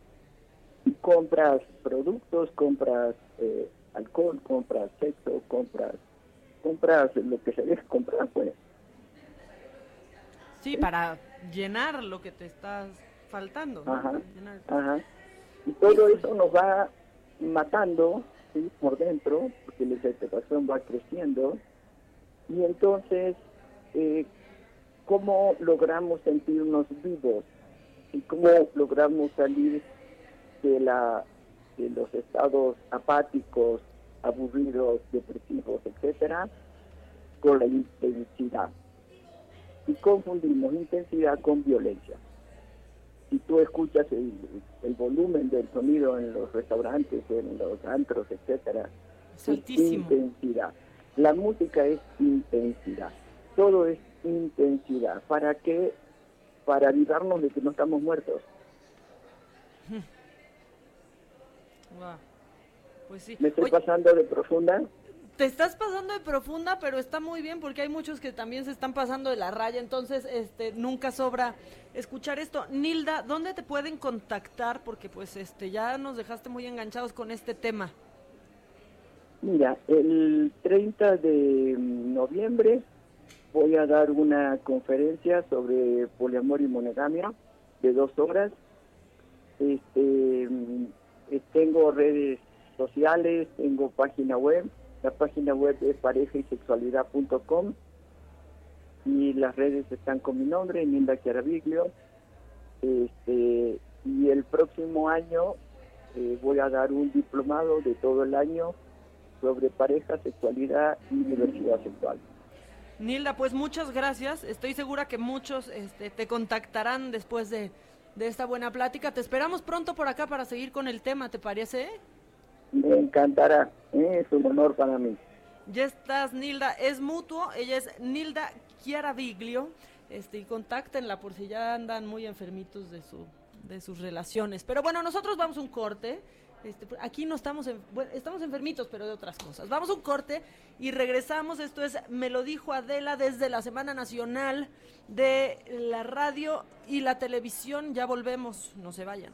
[1.02, 5.96] Compras productos, compras eh, alcohol, compras sexo, compras
[6.62, 8.52] compras lo que se deje comprar, pues.
[10.62, 11.18] Sí, para
[11.52, 12.90] llenar lo que te estás
[13.30, 13.84] faltando.
[13.88, 14.20] Ajá,
[14.68, 15.00] ajá.
[15.66, 16.90] Y todo eso nos va
[17.40, 18.24] matando
[18.80, 21.58] por dentro, porque la satisfacción va creciendo.
[22.50, 23.36] Y entonces,
[23.94, 24.26] eh,
[25.06, 27.44] cómo logramos sentirnos vivos
[28.14, 29.82] y cómo logramos salir
[30.64, 31.24] de la
[31.78, 33.82] de los estados apáticos,
[34.24, 36.50] aburridos, depresivos, etcétera,
[37.40, 38.70] con la intensidad.
[39.86, 42.18] Y confundimos intensidad con violencia.
[43.30, 44.34] Si tú escuchas el,
[44.84, 48.90] el volumen del sonido en los restaurantes, en los antros, etcétera,
[49.36, 50.74] es intensidad.
[51.16, 53.12] La música es intensidad.
[53.56, 55.22] Todo es intensidad.
[55.28, 55.94] ¿Para qué?
[56.66, 58.42] Para avivarnos de que no estamos muertos.
[63.08, 64.84] Pues ¿Me estoy pasando de profunda?
[65.38, 68.72] Te estás pasando de profunda, pero está muy bien porque hay muchos que también se
[68.72, 71.54] están pasando de la raya, entonces este nunca sobra
[71.94, 72.66] escuchar esto.
[72.72, 74.84] Nilda, ¿dónde te pueden contactar?
[74.84, 77.92] Porque pues este ya nos dejaste muy enganchados con este tema.
[79.44, 82.82] Mira, el 30 de noviembre
[83.54, 87.32] voy a dar una conferencia sobre poliamor y monogamia
[87.84, 88.52] de dos horas.
[89.60, 90.88] Este, mm,
[91.54, 92.40] tengo redes
[92.76, 94.68] sociales, tengo página web.
[95.04, 96.46] La página web es pareja y
[99.06, 101.92] y las redes están con mi nombre, Nilda Chiaraviglio.
[102.82, 105.56] Este, y el próximo año
[106.16, 108.74] eh, voy a dar un diplomado de todo el año
[109.42, 112.18] sobre pareja, sexualidad y diversidad sexual.
[113.00, 114.44] Nilda, pues muchas gracias.
[114.44, 117.72] Estoy segura que muchos este, te contactarán después de,
[118.16, 119.14] de esta buena plática.
[119.14, 121.88] Te esperamos pronto por acá para seguir con el tema, ¿te parece?
[122.72, 124.26] Me encantará, ¿eh?
[124.26, 125.18] es un honor para mí.
[125.72, 126.72] Ya estás, Nilda.
[126.74, 127.52] Es mutuo.
[127.54, 128.52] Ella es Nilda
[128.84, 129.70] Chiaraviglio.
[130.10, 133.26] Este, y contáctenla por si ya andan muy enfermitos de, su,
[133.64, 134.64] de sus relaciones.
[134.64, 136.22] Pero bueno, nosotros vamos a un corte.
[136.64, 137.70] Este, aquí no estamos,
[138.14, 139.68] estamos enfermitos, pero de otras cosas.
[139.68, 140.42] Vamos un corte
[140.80, 141.60] y regresamos.
[141.60, 144.70] Esto es Me lo dijo Adela desde la Semana Nacional
[145.10, 147.94] de la radio y la televisión.
[147.94, 149.34] Ya volvemos, no se vayan.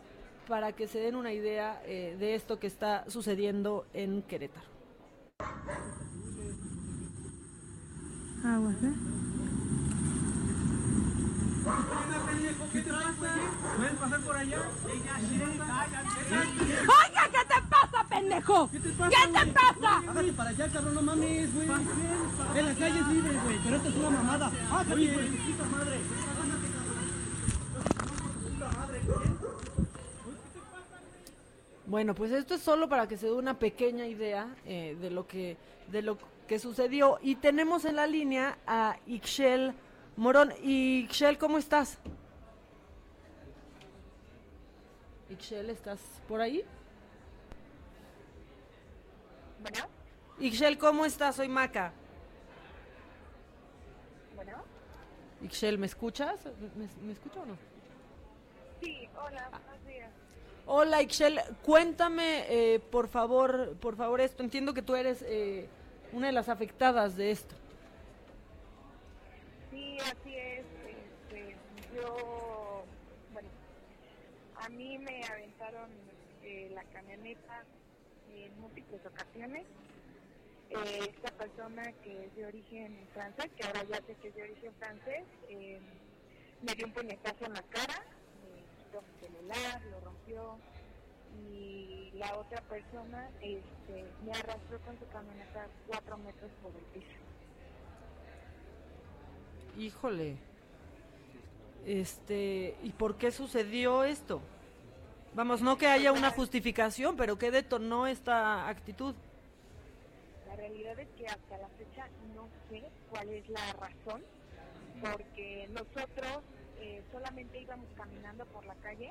[0.48, 4.66] para que se den una idea eh, de esto que está sucediendo en Querétaro.
[8.44, 8.92] Aguas, ¿eh?
[12.72, 12.82] ¿Qué?
[12.82, 14.58] ¿Puedes pasar por allá?
[14.84, 15.14] ¡Oiga,
[16.86, 17.41] pasa,
[18.22, 18.70] pendejo!
[18.70, 19.10] ¿Qué te pasa?
[19.10, 20.02] ¿Qué te pasa?
[20.18, 21.68] Oye, para allá, cabrón, no mames, güey.
[21.68, 24.52] En la calle es libre, güey, pero esto es una mamada.
[24.92, 26.00] Oye, puta madre.
[31.86, 35.26] Bueno, pues esto es solo para que se dé una pequeña idea eh, de lo
[35.26, 35.56] que
[35.90, 36.16] de lo
[36.46, 39.74] que sucedió y tenemos en la línea a Ixchel
[40.16, 40.52] Morón.
[40.62, 41.98] Ixchel, ¿cómo estás?
[45.28, 46.64] Ixchel, ¿estás por ahí?
[49.62, 49.86] Bueno.
[50.40, 51.36] Ixchel, ¿cómo estás?
[51.36, 51.92] Soy Maca.
[54.34, 54.64] Bueno.
[55.40, 56.40] Ixchel, ¿me escuchas?
[56.76, 57.56] ¿Me, ¿Me, escucha o no?
[58.82, 60.10] Sí, hola, buenos días.
[60.66, 64.42] Hola, Ixchel, cuéntame, eh, por favor, por favor esto.
[64.42, 65.68] Entiendo que tú eres eh,
[66.12, 67.54] una de las afectadas de esto.
[69.70, 70.66] Sí, así es.
[70.86, 71.56] Este,
[71.94, 72.84] yo,
[73.32, 73.48] bueno,
[74.60, 75.88] a mí me aventaron
[76.42, 77.64] eh, la camioneta
[78.92, 79.64] múltiples ocasiones.
[80.70, 84.42] Eh, esta persona que es de origen francés, que ahora ya sé que es de
[84.42, 85.78] origen francés, eh,
[86.62, 88.02] me dio un puñetazo en la cara,
[88.42, 90.56] me quitó mi celular, lo rompió
[91.50, 97.18] y la otra persona este, me arrastró con su camioneta cuatro metros por el piso.
[99.78, 100.36] Híjole.
[101.84, 104.40] Este, ¿y por qué sucedió esto?
[105.34, 109.14] Vamos, no que haya una justificación, pero ¿qué detonó esta actitud?
[110.46, 114.22] La realidad es que hasta la fecha no sé cuál es la razón,
[115.00, 116.42] porque nosotros
[116.80, 119.10] eh, solamente íbamos caminando por la calle.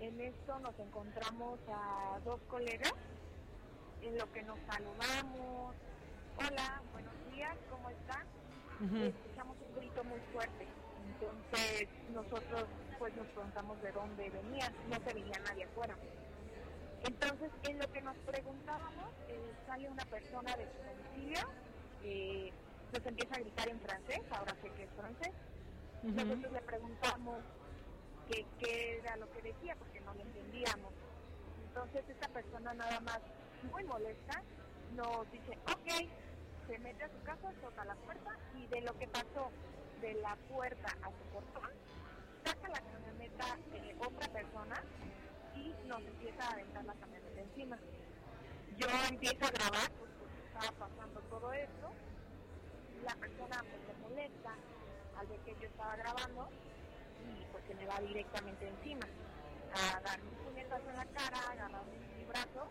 [0.00, 2.94] En esto nos encontramos a dos colegas,
[4.02, 5.74] en lo que nos saludamos.
[6.38, 8.24] Hola, buenos días, ¿cómo están?
[9.02, 10.66] Escuchamos un grito muy fuerte.
[11.08, 12.68] Entonces nosotros
[12.98, 15.96] pues nos preguntamos de dónde venían, no se veía nadie afuera.
[17.04, 21.40] Entonces en lo que nos preguntábamos, eh, sale una persona de su domicilio,
[22.02, 22.52] eh,
[22.92, 25.32] nos empieza a gritar en francés, ahora sé que es francés.
[26.02, 27.38] Nosotros le preguntamos
[28.30, 30.92] qué, qué era lo que decía, porque no lo entendíamos.
[31.68, 33.20] Entonces esta persona nada más,
[33.70, 34.42] muy molesta,
[34.94, 36.08] nos dice, ok,
[36.66, 39.50] se mete a su casa, toca la puerta y de lo que pasó
[40.00, 41.70] de la puerta a su portón,
[42.46, 44.82] saca la camioneta de otra persona
[45.56, 47.78] y nos empieza a aventar la camioneta encima.
[48.76, 51.90] Yo empiezo a grabar pues, porque estaba pasando todo esto.
[53.04, 54.54] La persona pues se molesta
[55.18, 56.48] al ver que yo estaba grabando
[57.26, 59.06] y pues se me va directamente encima
[59.74, 62.68] a darme un puñetazo en la cara, agarrarme mi brazo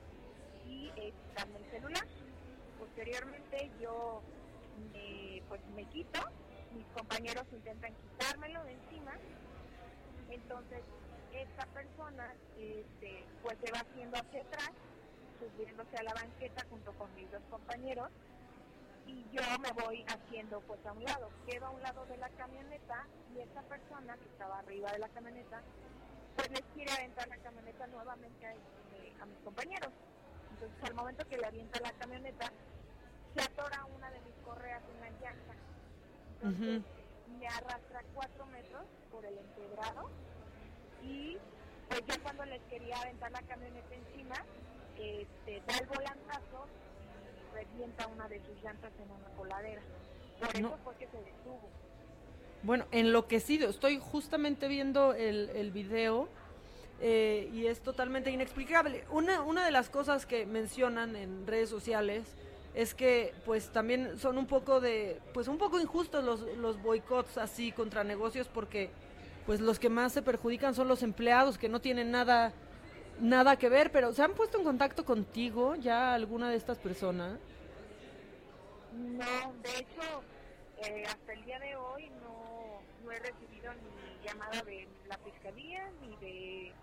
[0.66, 2.08] y eh, quitarme el celular.
[2.80, 4.22] Posteriormente yo
[4.94, 6.20] me, pues me quito,
[6.74, 9.14] mis compañeros intentan quitármelo de encima,
[10.36, 10.82] entonces
[11.34, 14.72] esta persona este, pues se va haciendo hacia atrás,
[15.40, 18.10] subiéndose a la banqueta junto con mis dos compañeros
[19.08, 22.30] y yo me voy haciendo pues a un lado, quedo a un lado de la
[22.30, 23.06] camioneta
[23.36, 25.62] y esta persona que estaba arriba de la camioneta
[26.36, 29.92] pues les quiere aventar la camioneta nuevamente a, este, a mis compañeros.
[30.52, 32.52] Entonces al momento que le avienta la camioneta,
[33.36, 35.54] se atora una de mis correas en la llanta.
[36.42, 36.82] Entonces
[37.40, 40.10] me arrastra cuatro metros por el empedrado
[41.04, 41.38] y
[41.90, 44.36] pues ya cuando les quería aventar la camioneta encima,
[44.98, 46.66] este, da el volantazo
[47.02, 49.82] y revienta una de sus llantas en una coladera.
[50.40, 51.70] Por eso fue que se detuvo.
[52.64, 53.70] Bueno, enloquecido.
[53.70, 56.28] Estoy justamente viendo el, el video
[57.00, 59.04] eh, y es totalmente inexplicable.
[59.12, 62.36] Una, una de las cosas que mencionan en redes sociales
[62.76, 67.38] es que pues también son un poco de pues un poco injustos los, los boicots
[67.38, 68.92] así contra negocios porque
[69.46, 72.54] pues los que más se perjudican son los empleados que no tienen nada
[73.20, 77.40] nada que ver, pero ¿se han puesto en contacto contigo ya alguna de estas personas?
[78.92, 80.24] No, de hecho,
[80.78, 85.90] Eh, hasta el día de hoy no, no he recibido ni llamada de la fiscalía
[86.02, 86.76] ni de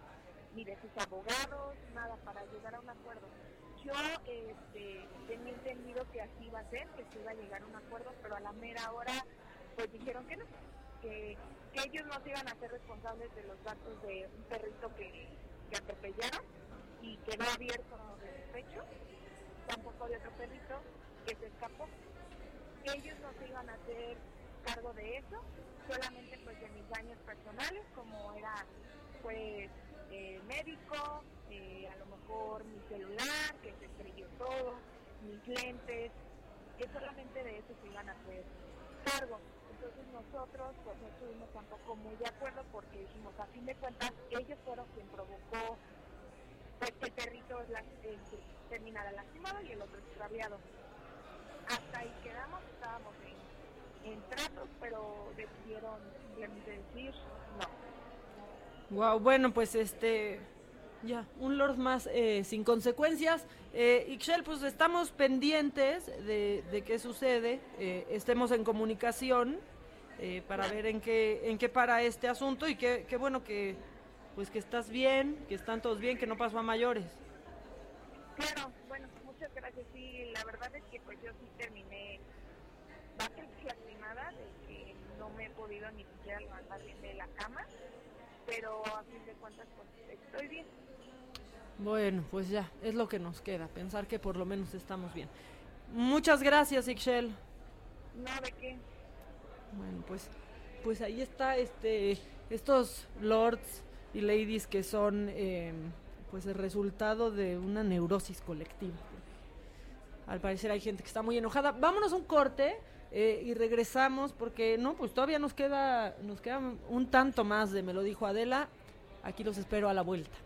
[0.54, 3.28] ni de sus abogados, nada para llegar a un acuerdo.
[3.84, 3.92] Yo
[4.26, 7.74] este, tenía entendido que así iba a ser, que se iba a llegar a un
[7.74, 9.24] acuerdo, pero a la mera hora
[9.74, 10.44] pues dijeron que no,
[11.00, 11.36] que,
[11.72, 15.28] que ellos no se iban a ser responsables de los datos de un perrito que,
[15.70, 16.44] que atropellaron
[17.00, 18.84] y quedó abierto de pecho,
[19.66, 20.80] tampoco de otro perrito
[21.26, 21.88] que se escapó.
[22.84, 24.16] Ellos no se iban a hacer
[24.64, 25.42] cargo de eso,
[25.88, 28.64] solamente pues de mis daños personales, como era
[29.22, 29.70] pues
[30.12, 34.74] eh, médico, eh, a lo mejor mi celular, que se estrelló todo,
[35.24, 36.12] mis lentes,
[36.78, 38.44] que solamente de eso se iban a hacer
[39.04, 39.40] cargo.
[39.70, 44.12] Entonces nosotros pues no estuvimos tampoco muy de acuerdo porque dijimos, a fin de cuentas,
[44.30, 45.76] ellos fueron quien provocó
[46.78, 48.18] pues, que el perrito la, eh,
[48.68, 50.58] terminara lastimado y el otro extraviado.
[51.68, 53.14] Hasta ahí quedamos, estábamos
[54.04, 56.00] en, en tratos, pero decidieron
[56.36, 57.14] decir
[57.58, 58.01] no.
[58.92, 60.38] Wow, bueno, pues este,
[61.02, 63.46] ya, un Lord más eh, sin consecuencias.
[63.72, 69.58] Eh, pues estamos pendientes de, qué sucede, eh, estemos en comunicación
[70.18, 73.76] eh, para ver en qué, en qué para este asunto y qué, qué bueno que,
[74.34, 77.06] pues que estás bien, que están todos bien, que no pasó a mayores.
[78.36, 79.86] Claro, bueno, muchas gracias.
[79.94, 82.20] Sí, la verdad es que pues yo sí terminé
[83.18, 87.64] bastante lastimada de que no me he podido ni siquiera levantar bien de la cama,
[89.02, 89.88] a fin de cuentas pues
[90.20, 90.66] estoy bien.
[91.78, 95.28] Bueno, pues ya, es lo que nos queda, pensar que por lo menos estamos bien.
[95.92, 97.34] Muchas gracias, Ixchel.
[98.16, 98.76] No, ¿de qué?
[99.76, 100.28] Bueno, pues,
[100.84, 102.18] pues ahí está este,
[102.50, 103.82] estos lords
[104.14, 105.72] y ladies que son eh,
[106.30, 108.96] pues el resultado de una neurosis colectiva.
[110.26, 111.72] Al parecer hay gente que está muy enojada.
[111.72, 112.76] Vámonos un corte
[113.10, 117.82] eh, y regresamos porque no, pues todavía nos queda, nos queda un tanto más de
[117.82, 118.68] me lo dijo Adela.
[119.22, 120.36] Aquí los espero a la vuelta.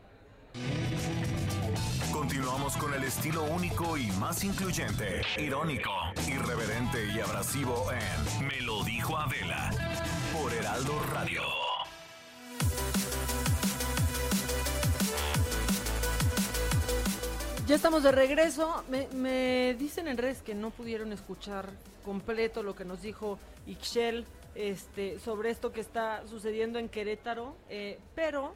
[2.13, 5.91] Continuamos con el estilo único y más incluyente, irónico,
[6.29, 9.71] irreverente y abrasivo en Me lo dijo Adela
[10.33, 11.43] por Heraldo Radio.
[17.67, 18.85] Ya estamos de regreso.
[18.89, 21.71] Me, me dicen en redes que no pudieron escuchar
[22.05, 24.25] completo lo que nos dijo Ixchel
[24.57, 28.55] este, sobre esto que está sucediendo en Querétaro, eh, pero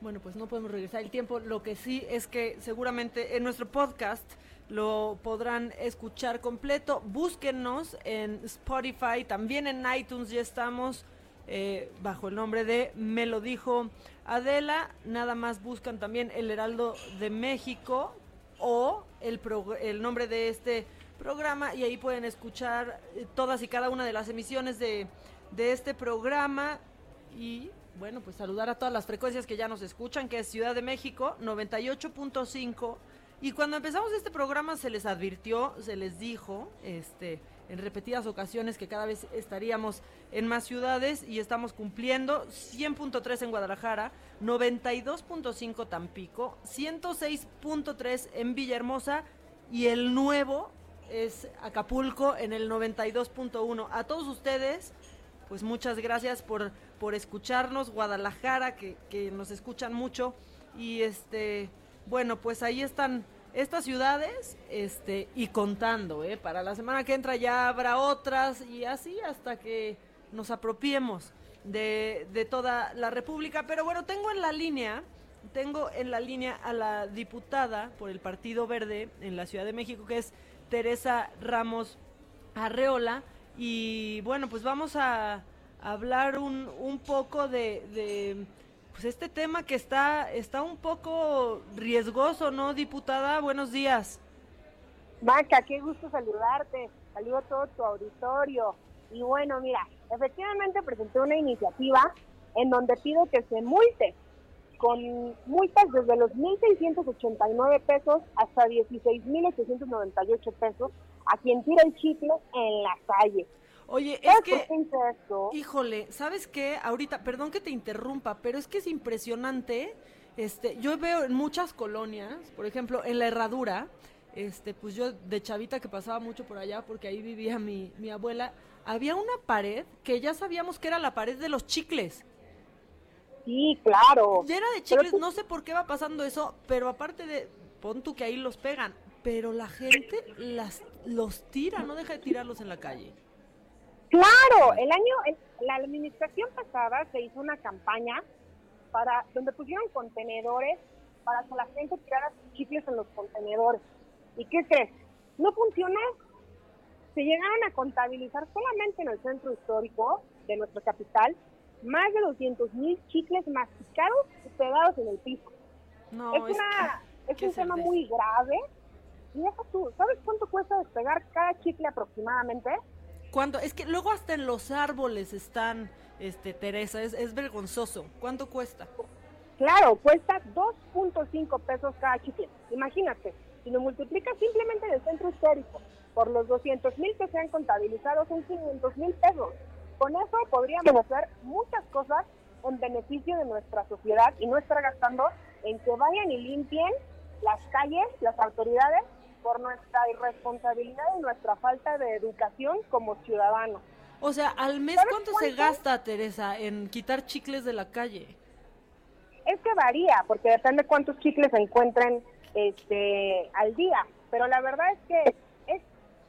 [0.00, 1.40] bueno, pues no podemos regresar el tiempo.
[1.40, 4.24] Lo que sí es que seguramente en nuestro podcast
[4.68, 7.02] lo podrán escuchar completo.
[7.04, 11.04] Búsquennos en Spotify, también en iTunes ya estamos
[11.48, 13.90] eh, bajo el nombre de Me lo dijo
[14.24, 14.90] Adela.
[15.04, 18.14] Nada más buscan también El Heraldo de México
[18.58, 19.40] o el,
[19.82, 20.86] el nombre de este
[21.18, 25.06] programa y ahí pueden escuchar eh, todas y cada una de las emisiones de,
[25.50, 26.78] de este programa
[27.36, 27.70] y
[28.00, 30.80] bueno, pues saludar a todas las frecuencias que ya nos escuchan, que es Ciudad de
[30.80, 32.96] México 98.5
[33.42, 38.78] y cuando empezamos este programa se les advirtió, se les dijo, este, en repetidas ocasiones
[38.78, 40.00] que cada vez estaríamos
[40.32, 49.24] en más ciudades y estamos cumpliendo 100.3 en Guadalajara, 92.5 Tampico, 106.3 en Villahermosa
[49.70, 50.70] y el nuevo
[51.10, 53.88] es Acapulco en el 92.1.
[53.90, 54.94] A todos ustedes,
[55.50, 60.34] pues muchas gracias por, por escucharnos, Guadalajara, que, nos escuchan mucho.
[60.78, 61.70] Y este,
[62.06, 63.24] bueno, pues ahí están
[63.54, 66.36] estas ciudades, este, y contando, ¿eh?
[66.36, 69.96] Para la semana que entra ya habrá otras, y así hasta que
[70.30, 71.32] nos apropiemos
[71.64, 73.66] de, de toda la República.
[73.66, 75.02] Pero bueno, tengo en la línea,
[75.54, 79.72] tengo en la línea a la diputada por el Partido Verde en la Ciudad de
[79.72, 80.34] México, que es
[80.68, 81.96] Teresa Ramos
[82.54, 83.22] Arreola.
[83.56, 85.42] Y bueno, pues vamos a
[85.82, 88.46] hablar un, un poco de, de,
[88.92, 93.40] pues este tema que está, está un poco riesgoso, ¿no, diputada?
[93.40, 94.20] Buenos días.
[95.22, 96.88] Maca, qué gusto saludarte.
[97.14, 98.74] Saludo a todo tu auditorio.
[99.10, 102.12] Y bueno, mira, efectivamente presenté una iniciativa
[102.56, 104.14] en donde pido que se multe
[104.78, 110.90] con multas desde los 1.689 pesos hasta 16.898 pesos
[111.26, 113.46] a quien tira el chicle en la calle.
[113.92, 116.78] Oye, es ¿Sabes que, híjole, ¿sabes qué?
[116.80, 119.96] Ahorita, perdón que te interrumpa, pero es que es impresionante.
[120.36, 123.88] Este, yo veo en muchas colonias, por ejemplo, en la Herradura,
[124.36, 128.10] este, pues yo de chavita que pasaba mucho por allá, porque ahí vivía mi, mi
[128.10, 128.52] abuela,
[128.84, 132.24] había una pared que ya sabíamos que era la pared de los chicles.
[133.44, 134.44] Sí, claro.
[134.48, 137.48] Era de chicles, no sé por qué va pasando eso, pero aparte de,
[137.80, 138.94] pon tú que ahí los pegan,
[139.24, 143.12] pero la gente las, los tira, no deja de tirarlos en la calle.
[144.10, 148.22] Claro, el año, el- la administración pasada se hizo una campaña
[148.90, 150.78] para donde pusieron contenedores
[151.24, 153.80] para que la gente tirara sus chicles en los contenedores.
[154.36, 154.90] ¿Y qué crees?
[155.38, 156.00] No funcionó.
[157.14, 161.36] Se llegaron a contabilizar solamente en el centro histórico de nuestra capital
[161.82, 165.50] más de 200 mil chicles masticados y pegados en el piso.
[166.10, 168.58] No, es, es una, que- es un tema muy grave.
[169.34, 172.70] Y deja tú, ¿sabes cuánto cuesta despegar cada chicle aproximadamente?
[173.30, 178.06] Cuando, es que luego hasta en los árboles están, este, Teresa, es, es vergonzoso.
[178.20, 178.88] ¿Cuánto cuesta?
[179.58, 182.48] Claro, cuesta 2.5 pesos cada chicle.
[182.70, 183.32] Imagínate,
[183.62, 185.80] si lo multiplicas simplemente en el centro histórico
[186.14, 189.54] por los 200 mil que se han contabilizado, son 500 mil pesos.
[189.98, 192.24] Con eso podríamos hacer muchas cosas
[192.64, 195.24] en beneficio de nuestra sociedad y no estar gastando
[195.62, 196.92] en que vayan y limpien
[197.42, 199.02] las calles, las autoridades,
[199.42, 203.82] por nuestra irresponsabilidad y nuestra falta de educación como ciudadanos.
[204.20, 208.36] O sea, al mes, ¿Sabes ¿cuánto se gasta, Teresa, en quitar chicles de la calle?
[209.46, 212.22] Es que varía, porque depende cuántos chicles se encuentren
[212.54, 214.06] este, al día.
[214.30, 215.34] Pero la verdad es que
[215.66, 215.82] es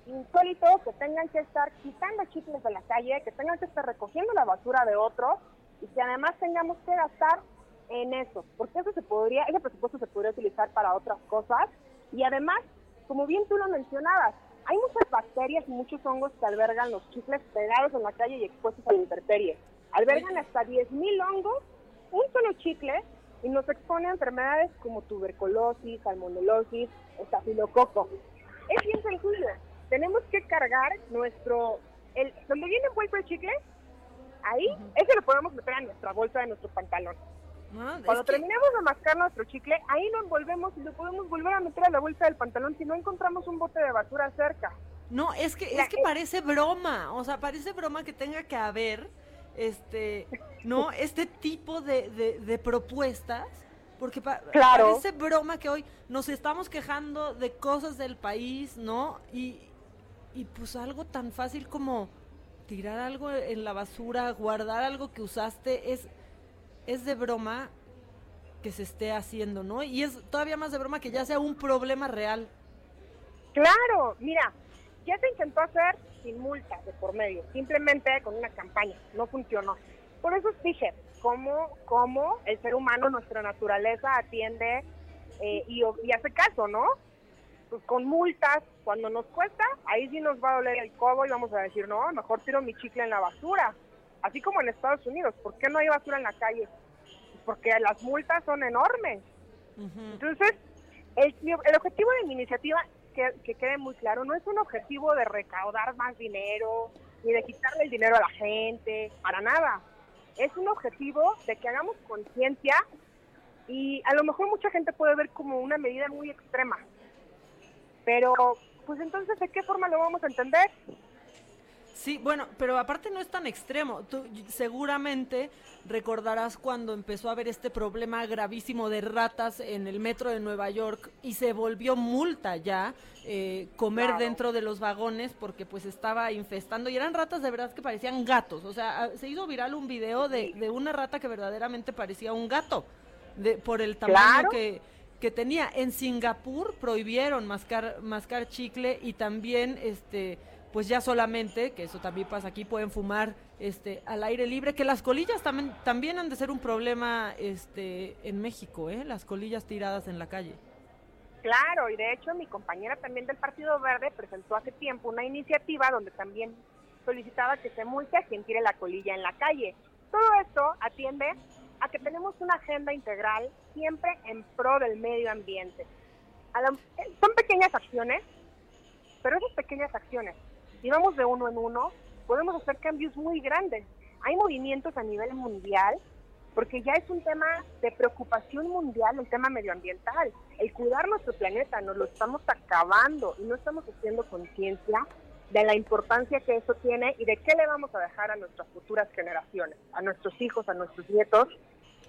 [0.08, 4.34] insólito que tengan que estar quitando chicles de la calle, que tengan que estar recogiendo
[4.34, 5.40] la basura de otros
[5.82, 7.42] y que además tengamos que gastar
[7.90, 11.68] en eso, porque eso se podría, ese presupuesto se podría utilizar para otras cosas
[12.14, 12.60] y además,
[13.07, 14.34] como bien tú lo mencionabas,
[14.65, 18.45] hay muchas bacterias y muchos hongos que albergan los chicles pegados en la calle y
[18.45, 19.57] expuestos a la intemperie.
[19.91, 21.64] Albergan hasta 10.000 hongos,
[22.11, 23.03] un solo chicle,
[23.44, 28.07] y nos expone a enfermedades como tuberculosis, salmonelosis, estafilococo.
[28.69, 29.48] Es bien sencillo.
[29.90, 31.80] Tenemos que cargar nuestro...
[32.14, 33.52] El, donde viene envuelto el chicle,
[34.44, 37.15] ahí, ese lo podemos meter a nuestra bolsa de nuestro pantalón.
[37.73, 41.53] Cuando es que- terminemos de mascar nuestro chicle, ahí lo envolvemos y lo podemos volver
[41.53, 44.73] a meter a la bolsa del pantalón si no encontramos un bote de basura cerca.
[45.10, 48.56] No, es que, La- es que parece broma, o sea, parece broma que tenga que
[48.56, 49.10] haber,
[49.57, 50.27] este,
[50.64, 53.45] no, este tipo de, de, de propuestas,
[53.99, 54.88] porque pa- Claro.
[54.91, 59.19] parece broma que hoy nos estamos quejando de cosas del país, ¿no?
[59.34, 59.60] Y,
[60.34, 62.10] y pues algo tan fácil como
[62.68, 66.07] tirar algo en la basura, guardar algo que usaste, es,
[66.88, 67.70] es de broma
[68.62, 69.84] que se esté haciendo, ¿no?
[69.84, 72.48] Y es todavía más de broma que ya sea un problema real.
[73.53, 74.53] Claro, mira,
[75.06, 79.76] ya se intentó hacer sin multas de por medio, simplemente con una campaña, no funcionó.
[80.22, 84.84] Por eso dije, ¿cómo, cómo el ser humano, nuestra naturaleza atiende
[85.40, 86.86] eh, y, y hace caso, ¿no?
[87.70, 91.30] Pues con multas, cuando nos cuesta, ahí sí nos va a doler el codo y
[91.30, 93.74] vamos a decir, no, mejor tiro mi chicle en la basura.
[94.22, 96.68] Así como en Estados Unidos, ¿por qué no hay basura en la calle?
[97.45, 99.22] Porque las multas son enormes.
[99.77, 100.53] Entonces,
[101.15, 102.85] el, el objetivo de mi iniciativa,
[103.15, 106.91] que, que quede muy claro, no es un objetivo de recaudar más dinero,
[107.23, 109.81] ni de quitarle el dinero a la gente, para nada.
[110.38, 112.76] Es un objetivo de que hagamos conciencia
[113.68, 116.77] y a lo mejor mucha gente puede ver como una medida muy extrema.
[118.06, 118.34] Pero,
[118.85, 120.69] pues entonces, ¿de qué forma lo vamos a entender?
[121.94, 124.02] Sí, bueno, pero aparte no es tan extremo.
[124.10, 125.50] Tú seguramente
[125.86, 130.70] recordarás cuando empezó a haber este problema gravísimo de ratas en el metro de Nueva
[130.70, 132.94] York y se volvió multa ya
[133.26, 134.20] eh, comer Claro.
[134.24, 138.26] dentro de los vagones porque pues estaba infestando y eran ratas de verdad que parecían
[138.26, 138.64] gatos.
[138.66, 142.34] O sea, ah, se hizo viral un video de, de una rata que verdaderamente parecía
[142.34, 142.86] un gato
[143.38, 144.50] de, por el tamaño Claro.
[144.50, 144.82] que,
[145.20, 145.70] que tenía.
[145.76, 150.40] En Singapur prohibieron mascar, mascar chicle y también este
[150.73, 154.84] pues ya solamente, que eso también pasa aquí, pueden fumar este al aire libre, que
[154.85, 159.03] las colillas también, también han de ser un problema este en México, ¿eh?
[159.03, 160.53] las colillas tiradas en la calle.
[161.41, 165.89] Claro, y de hecho mi compañera también del Partido Verde presentó hace tiempo una iniciativa
[165.91, 166.56] donde también
[167.03, 169.76] solicitaba que se multe a quien tire la colilla en la calle.
[170.11, 171.26] Todo esto atiende
[171.80, 175.85] a que tenemos una agenda integral siempre en pro del medio ambiente.
[176.53, 176.68] La-
[177.19, 178.22] son pequeñas acciones,
[179.23, 180.35] pero esas pequeñas acciones,
[180.82, 181.91] si vamos de uno en uno,
[182.28, 183.86] podemos hacer cambios muy grandes.
[184.24, 185.95] Hay movimientos a nivel mundial
[186.53, 187.45] porque ya es un tema
[187.82, 190.32] de preocupación mundial el tema medioambiental.
[190.60, 195.08] El cuidar nuestro planeta, nos lo estamos acabando y no estamos haciendo conciencia
[195.52, 198.68] de la importancia que eso tiene y de qué le vamos a dejar a nuestras
[198.70, 201.48] futuras generaciones, a nuestros hijos, a nuestros nietos.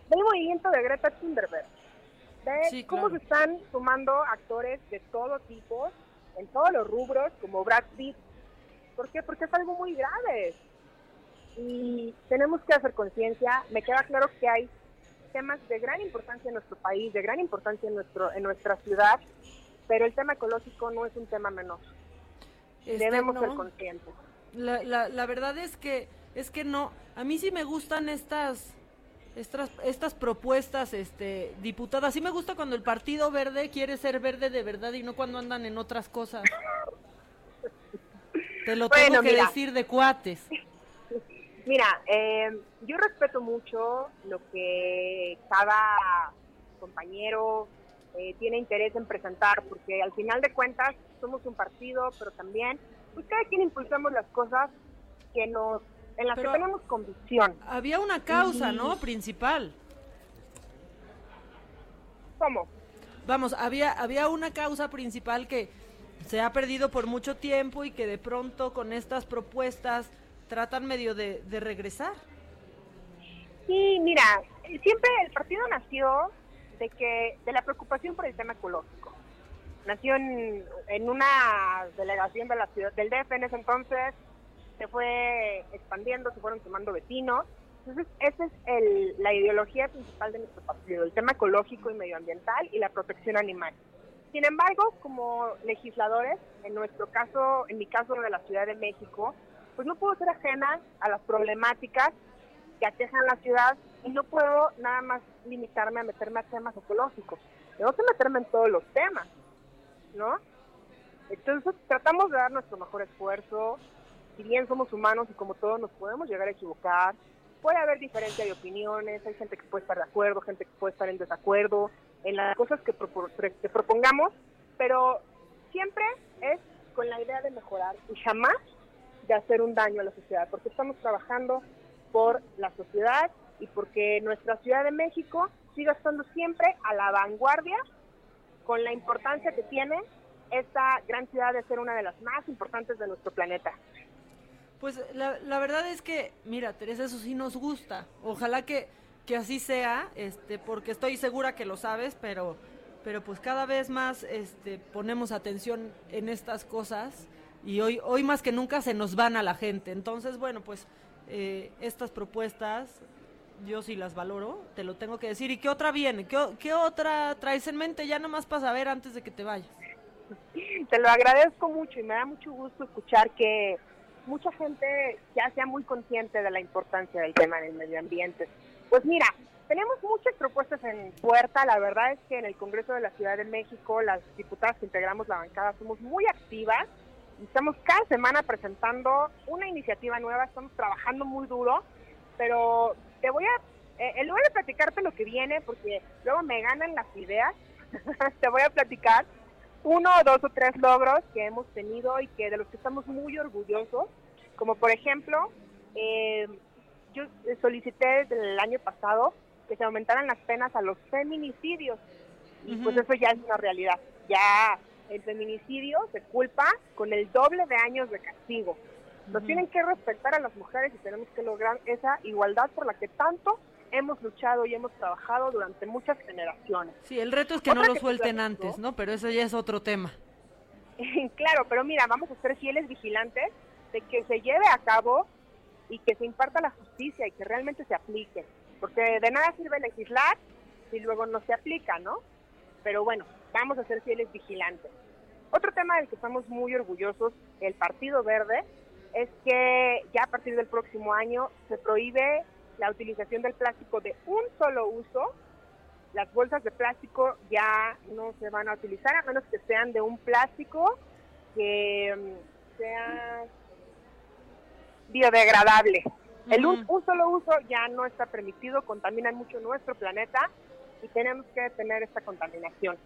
[0.08, 3.18] Del movimiento de Greta Thunberg, de Sí, cómo claro.
[3.18, 5.90] se están sumando actores de todo tipo,
[6.36, 8.16] en todos los rubros, como Brad Pitt.
[8.96, 9.22] ¿Por qué?
[9.22, 10.54] Porque es algo muy grave
[11.56, 13.64] y tenemos que hacer conciencia.
[13.70, 14.68] Me queda claro que hay
[15.32, 19.20] temas de gran importancia en nuestro país, de gran importancia en nuestro en nuestra ciudad,
[19.88, 21.78] pero el tema ecológico no es un tema menor.
[22.86, 23.40] Este, Debemos no.
[23.40, 24.14] ser conscientes.
[24.52, 26.92] La, la, la verdad es que es que no.
[27.16, 28.74] A mí sí me gustan estas
[29.36, 32.14] estas, estas propuestas, este, diputadas.
[32.14, 35.38] Sí me gusta cuando el Partido Verde quiere ser verde de verdad y no cuando
[35.38, 36.42] andan en otras cosas.
[38.64, 40.46] Te lo tengo que decir de cuates.
[41.66, 42.50] Mira, eh,
[42.82, 46.32] yo respeto mucho lo que cada
[46.80, 47.68] compañero
[48.18, 52.78] eh, tiene interés en presentar, porque al final de cuentas somos un partido, pero también,
[53.14, 54.70] pues cada quien impulsamos las cosas
[55.32, 55.82] que nos
[56.16, 57.56] en las que tenemos convicción.
[57.66, 58.96] Había una causa, ¿no?
[58.96, 59.72] Principal.
[62.38, 62.68] ¿Cómo?
[63.26, 65.70] Vamos, había, había una causa principal que
[66.26, 70.10] se ha perdido por mucho tiempo y que de pronto con estas propuestas
[70.48, 72.12] tratan medio de, regresar.
[73.66, 74.22] Sí, mira,
[74.64, 76.30] siempre el partido nació
[76.78, 79.12] de que de la preocupación por el tema ecológico.
[79.86, 84.14] Nació en, en una delegación de la ciudad del DF en ese entonces,
[84.78, 87.46] se fue expandiendo, se fueron sumando vecinos.
[87.86, 92.68] Entonces, esa es el, la ideología principal de nuestro partido, el tema ecológico y medioambiental
[92.72, 93.74] y la protección animal.
[94.32, 99.34] Sin embargo, como legisladores, en nuestro caso, en mi caso de la Ciudad de México,
[99.76, 102.12] pues no puedo ser ajena a las problemáticas
[102.80, 107.38] que aquejan la ciudad y no puedo nada más limitarme a meterme a temas ecológicos.
[107.76, 109.28] Tengo que meterme en todos los temas,
[110.14, 110.38] ¿no?
[111.28, 113.78] Entonces tratamos de dar nuestro mejor esfuerzo,
[114.36, 117.14] si bien somos humanos y como todos nos podemos llegar a equivocar,
[117.60, 120.92] puede haber diferencia de opiniones, hay gente que puede estar de acuerdo, gente que puede
[120.92, 121.90] estar en desacuerdo
[122.24, 124.32] en las cosas que, propongamos,
[124.78, 125.20] pero
[125.70, 126.04] siempre
[126.40, 126.60] es
[126.94, 128.56] con la idea de mejorar y jamás
[129.26, 131.62] de hacer un daño a la sociedad, porque estamos trabajando
[132.10, 133.30] por la sociedad
[133.60, 137.76] y porque nuestra Ciudad de México siga estando siempre a la vanguardia
[138.64, 139.96] con la importancia que tiene
[140.50, 143.72] esta gran ciudad de ser una de las más importantes de nuestro planeta.
[144.80, 148.06] Pues la, la verdad es que, mira, Teresa, eso sí nos gusta.
[148.22, 148.88] Ojalá que,
[149.26, 152.56] que así sea, este, porque estoy segura que lo sabes, pero,
[153.04, 157.28] pero pues cada vez más este, ponemos atención en estas cosas
[157.64, 159.92] y hoy, hoy más que nunca se nos van a la gente.
[159.92, 160.86] Entonces, bueno, pues
[161.28, 163.00] eh, estas propuestas
[163.64, 165.50] yo sí las valoro, te lo tengo que decir.
[165.50, 166.26] ¿Y qué otra viene?
[166.26, 169.68] ¿Qué, qué otra traes en mente ya nomás para saber antes de que te vayas?
[170.90, 173.78] Te lo agradezco mucho y me da mucho gusto escuchar que
[174.26, 178.48] mucha gente ya sea muy consciente de la importancia del tema del medio ambiente.
[178.92, 179.24] Pues mira,
[179.68, 181.64] tenemos muchas propuestas en puerta.
[181.64, 184.84] La verdad es que en el Congreso de la Ciudad de México, las diputadas que
[184.84, 186.86] integramos la bancada somos muy activas.
[187.42, 191.82] Estamos cada semana presentando una iniciativa nueva, estamos trabajando muy duro,
[192.36, 196.60] pero te voy a, eh, en lugar de platicarte lo que viene, porque luego me
[196.60, 197.54] ganan las ideas,
[198.42, 199.24] te voy a platicar
[199.84, 203.38] uno, dos o tres logros que hemos tenido y que de los que estamos muy
[203.38, 204.08] orgullosos,
[204.54, 205.50] como por ejemplo,
[205.94, 206.46] eh,
[207.14, 207.24] yo
[207.60, 209.34] solicité desde el año pasado
[209.68, 211.98] que se aumentaran las penas a los feminicidios
[212.66, 213.98] y pues eso ya es una realidad.
[214.28, 214.78] Ya
[215.10, 218.76] el feminicidio se culpa con el doble de años de castigo.
[219.28, 222.94] Nos tienen que respetar a las mujeres y tenemos que lograr esa igualdad por la
[222.94, 223.58] que tanto
[223.92, 226.94] hemos luchado y hemos trabajado durante muchas generaciones.
[227.04, 228.96] Sí, el reto es que no lo suelten antes, ¿no?
[228.96, 230.12] Pero eso ya es otro tema.
[231.36, 233.52] claro, pero mira, vamos a ser fieles vigilantes
[233.92, 235.26] de que se lleve a cabo
[235.92, 238.46] y que se imparta la justicia y que realmente se aplique.
[238.80, 240.38] Porque de nada sirve legislar
[240.90, 242.20] si luego no se aplica, ¿no?
[242.82, 244.90] Pero bueno, vamos a ser fieles vigilantes.
[245.50, 248.64] Otro tema del que estamos muy orgullosos, el Partido Verde,
[249.12, 252.42] es que ya a partir del próximo año se prohíbe
[252.78, 255.34] la utilización del plástico de un solo uso.
[256.14, 260.00] Las bolsas de plástico ya no se van a utilizar a menos que sean de
[260.00, 260.98] un plástico
[261.54, 263.44] que mm, sea
[265.12, 266.02] biodegradable.
[266.50, 270.50] El un, solo uso ya no está permitido, contamina mucho nuestro planeta
[271.02, 272.96] y tenemos que detener esta contaminación.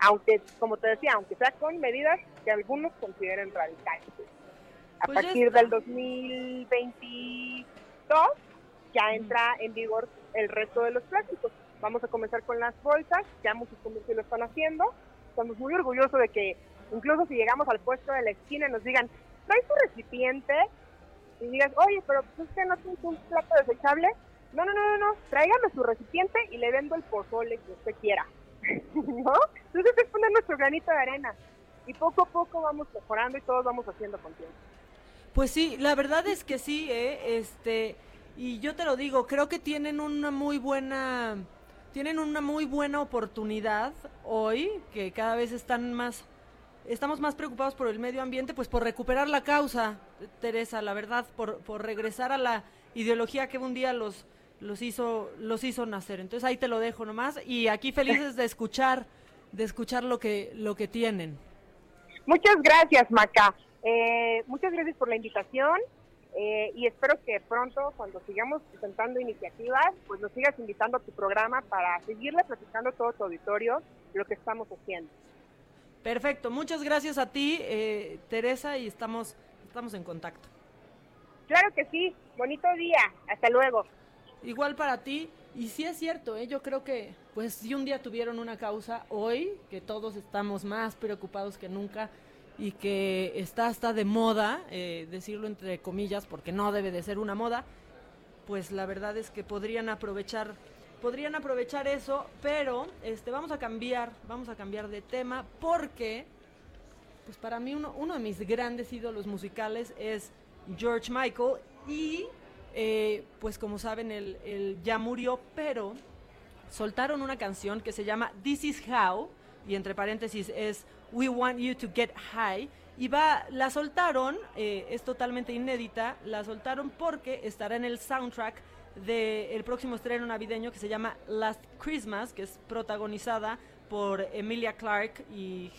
[0.00, 4.08] Aunque, como te decía, aunque sea con medidas que algunos consideren radicales.
[5.00, 7.66] A pues partir del 2022
[8.92, 11.52] ya entra en vigor el resto de los plásticos.
[11.80, 14.92] Vamos a comenzar con las bolsas, ya muchos comercios lo están haciendo.
[15.30, 16.56] Estamos muy orgullosos de que
[16.92, 19.08] incluso si llegamos al puesto de la esquina nos digan,
[19.46, 20.54] ¿traes tu recipiente?
[21.40, 24.08] Y digas, oye, pero pues, usted no tiene un plato desechable.
[24.52, 27.94] No, no, no, no, no, tráigame su recipiente y le vendo el pozole que usted
[28.00, 28.26] quiera.
[28.94, 29.34] ¿No?
[29.66, 31.34] Entonces es poner nuestro granito de arena.
[31.86, 34.32] Y poco a poco vamos mejorando y todos vamos haciendo con.
[35.34, 37.38] Pues sí, la verdad es que sí, ¿eh?
[37.38, 37.96] Este
[38.36, 41.36] y yo te lo digo, creo que tienen una muy buena
[41.92, 43.92] tienen una muy buena oportunidad
[44.24, 46.24] hoy, que cada vez están más
[46.88, 49.98] estamos más preocupados por el medio ambiente, pues por recuperar la causa,
[50.40, 54.26] Teresa, la verdad, por, por regresar a la ideología que un día los,
[54.60, 56.20] los, hizo, los hizo nacer.
[56.20, 59.06] Entonces ahí te lo dejo nomás y aquí felices de escuchar,
[59.52, 61.38] de escuchar lo que, lo que tienen.
[62.26, 63.54] Muchas gracias, Maca.
[63.82, 65.78] Eh, muchas gracias por la invitación.
[66.36, 71.10] Eh, y espero que pronto, cuando sigamos presentando iniciativas, pues nos sigas invitando a tu
[71.12, 73.82] programa para seguirle platicando a todo tu auditorio
[74.14, 75.10] lo que estamos haciendo.
[76.02, 80.48] Perfecto, muchas gracias a ti, eh, Teresa, y estamos, estamos en contacto.
[81.46, 83.84] Claro que sí, bonito día, hasta luego.
[84.42, 86.46] Igual para ti, y sí es cierto, ¿eh?
[86.46, 90.94] yo creo que, pues si un día tuvieron una causa, hoy, que todos estamos más
[90.94, 92.10] preocupados que nunca,
[92.58, 97.18] y que está hasta de moda, eh, decirlo entre comillas, porque no debe de ser
[97.18, 97.64] una moda,
[98.46, 100.54] pues la verdad es que podrían aprovechar,
[101.00, 106.24] podrían aprovechar eso, pero este, vamos a cambiar, vamos a cambiar de tema, porque,
[107.24, 110.30] pues para mí uno, uno de mis grandes ídolos musicales es
[110.76, 111.54] George Michael
[111.86, 112.26] y,
[112.74, 115.94] eh, pues como saben, él, ya murió, pero
[116.70, 119.28] soltaron una canción que se llama This Is How,
[119.66, 122.68] y entre paréntesis es We Want You to Get High.
[123.00, 128.56] Y va, la soltaron, eh, es totalmente inédita, la soltaron porque estará en el soundtrack
[129.04, 133.58] del próximo estreno navideño que se llama Last Christmas, que es protagonizada
[133.88, 135.70] por Emilia Clarke y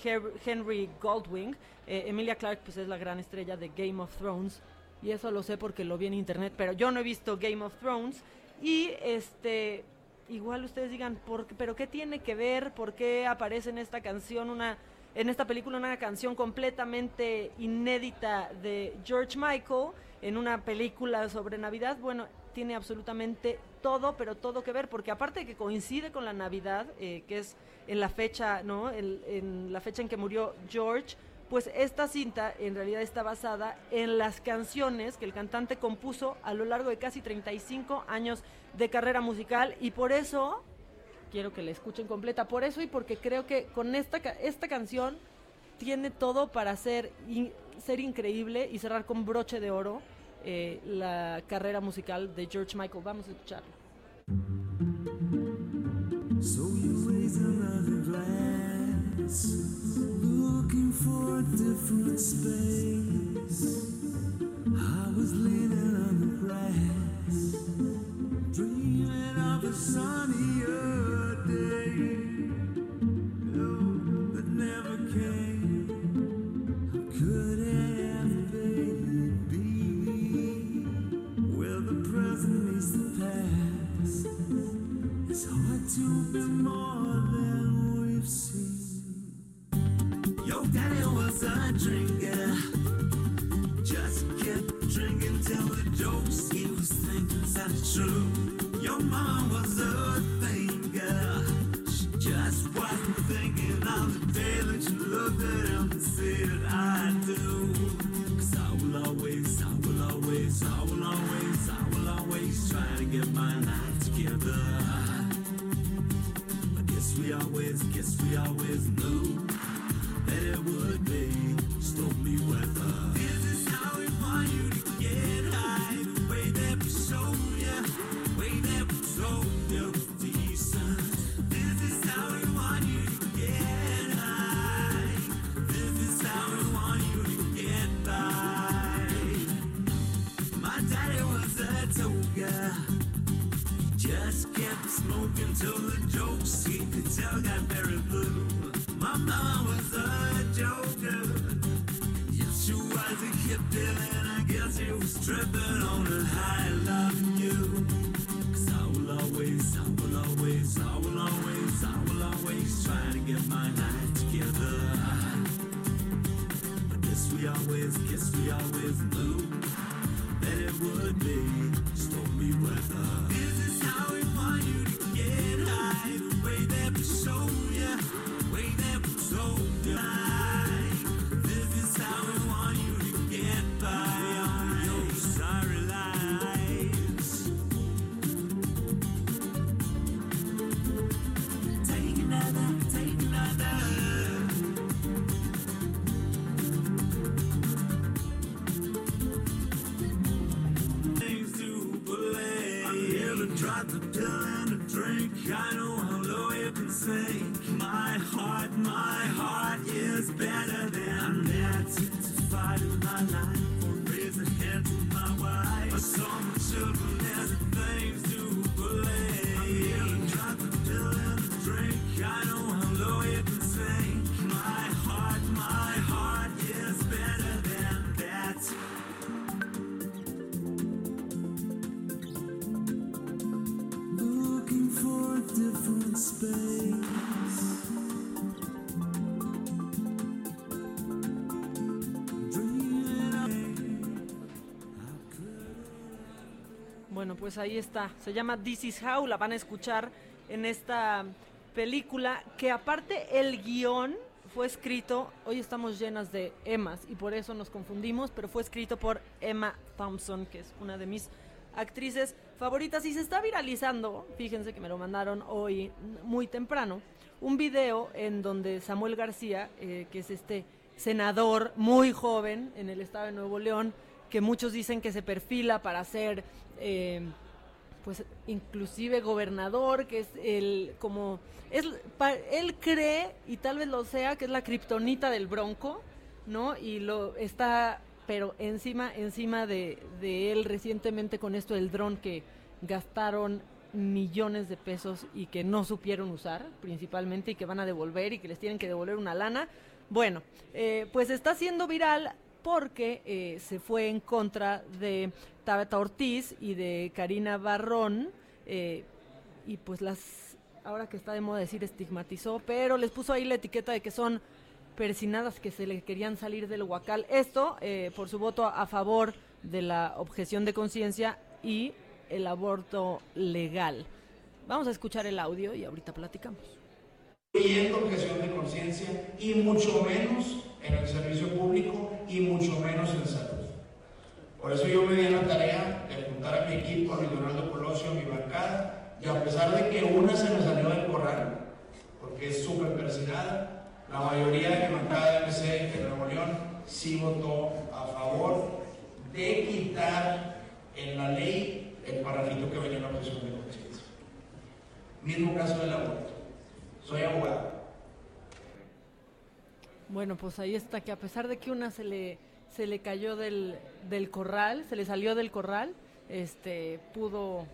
[0.46, 1.56] Henry Goldwing.
[1.88, 4.62] Eh, Emilia Clarke pues es la gran estrella de Game of Thrones
[5.02, 7.64] y eso lo sé porque lo vi en internet, pero yo no he visto Game
[7.64, 8.22] of Thrones
[8.62, 9.84] y este
[10.28, 12.74] igual ustedes digan, ¿por, pero qué tiene que ver?
[12.74, 14.78] ¿Por qué aparece en esta canción una
[15.16, 19.90] en esta película una canción completamente inédita de George Michael
[20.22, 25.42] en una película sobre Navidad, bueno, tiene absolutamente todo, pero todo que ver, porque aparte
[25.42, 27.56] de que coincide con la Navidad, eh, que es
[27.88, 28.92] en la fecha, ¿no?
[28.92, 31.16] en la fecha en que murió George,
[31.50, 36.54] pues esta cinta en realidad está basada en las canciones que el cantante compuso a
[36.54, 38.44] lo largo de casi 35 años
[38.78, 40.62] de carrera musical y por eso
[41.32, 42.48] quiero que la escuchen completa.
[42.48, 45.18] Por eso y porque creo que con esta, esta canción
[45.80, 47.12] tiene todo para ser,
[47.84, 50.02] ser increíble y cerrar con broche de oro
[50.44, 53.04] eh, la carrera musical de George Michael.
[53.04, 53.68] Vamos a escucharlo.
[56.42, 59.56] So you raise another glass,
[60.22, 63.96] looking for a different space.
[64.68, 67.56] I was leaning on the grass,
[68.56, 71.29] dreaming of a sunnier drop
[84.12, 89.36] It's hard to be more than we've seen.
[90.48, 92.56] Your daddy was a drinker,
[93.84, 98.82] just kept drinking till the jokes he was sounded true.
[98.82, 101.46] Your was a thinker,
[101.92, 107.14] she just wasn't thinking of the day that you looked at him and said, I
[107.28, 107.76] do.
[108.58, 110.99] I will always, I will always, I will
[114.40, 114.60] together.
[116.78, 119.48] I guess we always, guess we always knew
[120.26, 122.79] that it would be stormy weather.
[147.32, 148.46] yoga very blue.
[149.00, 151.22] Was a joker.
[152.32, 157.38] Yes, she was a hippie, and I guess she was tripping on a high loving
[157.38, 157.88] you.
[158.72, 163.48] I will always, I will always, I will always, I will always try to get
[163.48, 164.78] my life together.
[166.90, 169.38] But guess we always, guess we always knew
[170.42, 171.40] that it would be
[171.96, 173.10] stormy weather.
[173.30, 174.29] This is how it
[247.60, 248.10] ahí está.
[248.24, 250.10] Se llama This is How, la van a escuchar
[250.48, 251.26] en esta
[251.76, 254.16] película que aparte el guion
[254.54, 258.98] fue escrito, hoy estamos llenas de Emmas y por eso nos confundimos, pero fue escrito
[258.98, 261.30] por Emma Thompson, que es una de mis
[261.76, 265.92] actrices favoritas y se está viralizando, fíjense que me lo mandaron hoy
[266.24, 267.02] muy temprano,
[267.42, 270.66] un video en donde Samuel García, eh, que es este
[270.96, 273.94] senador muy joven en el estado de Nuevo León,
[274.30, 276.44] que muchos dicen que se perfila para ser
[276.80, 277.22] eh,
[278.10, 281.86] pues inclusive gobernador, que es el como es
[282.52, 286.02] él cree y tal vez lo sea que es la kriptonita del Bronco,
[286.48, 286.76] ¿no?
[286.76, 292.42] Y lo está pero encima encima de, de él recientemente con esto del dron que
[292.82, 293.62] gastaron
[293.94, 298.40] millones de pesos y que no supieron usar principalmente y que van a devolver y
[298.40, 299.70] que les tienen que devolver una lana.
[300.10, 300.42] Bueno,
[300.74, 302.34] eh, pues está siendo viral
[302.64, 305.32] porque eh, se fue en contra de
[305.70, 308.32] Tabata Ortiz y de Karina Barrón
[308.66, 309.04] eh,
[309.68, 313.54] y pues las ahora que está de moda decir estigmatizó, pero les puso ahí la
[313.54, 314.42] etiqueta de que son
[314.98, 317.28] persinadas que se le querían salir del huacal.
[317.30, 321.94] Esto eh, por su voto a favor de la objeción de conciencia y
[322.32, 324.08] el aborto legal.
[324.68, 326.80] Vamos a escuchar el audio y ahorita platicamos.
[327.54, 333.49] objeción de conciencia y mucho menos en el servicio público y mucho menos en salud.
[334.62, 337.72] Por eso yo me di la tarea de juntar a mi equipo, a Luis Donaldo
[337.72, 341.60] Colosio, a mi bancada, y a pesar de que una se me salió del corral,
[342.20, 347.20] porque es súper persinada, la mayoría de mi bancada de MC en Nuevo León sí
[347.20, 348.82] votó a favor
[349.34, 350.62] de quitar
[350.96, 354.04] en la ley el parrafito que venía en la objeción de conciencia.
[355.24, 356.34] Mismo caso del aborto.
[357.04, 357.80] Soy abogado.
[360.10, 362.38] Bueno, pues ahí está, que a pesar de que una se le,
[362.76, 363.78] se le cayó del,
[364.10, 365.94] del corral, se le salió del corral,
[366.30, 367.66] este, pudo,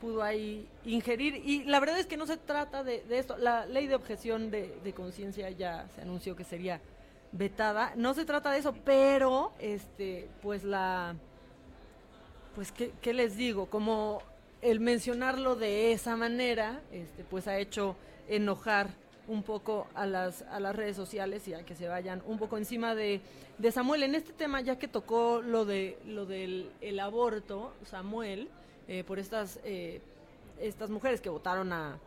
[0.00, 1.36] pudo ahí ingerir.
[1.36, 3.36] Y la verdad es que no se trata de, de esto.
[3.36, 6.80] La ley de objeción de, de conciencia ya se anunció que sería
[7.32, 7.92] vetada.
[7.96, 11.14] No se trata de eso, pero, este, pues la,
[12.54, 13.66] pues, ¿qué, qué les digo?
[13.66, 14.22] Como
[14.62, 17.96] el mencionarlo de esa manera, este, pues ha hecho
[18.28, 18.90] enojar
[19.30, 22.58] un poco a las, a las redes sociales y a que se vayan un poco
[22.58, 23.20] encima de,
[23.72, 24.02] Samuel.
[24.02, 28.48] En este tema, ya que tocó lo de lo del el aborto, Samuel,
[28.88, 30.00] eh, por estas, eh,
[30.60, 31.98] estas mujeres que votaron a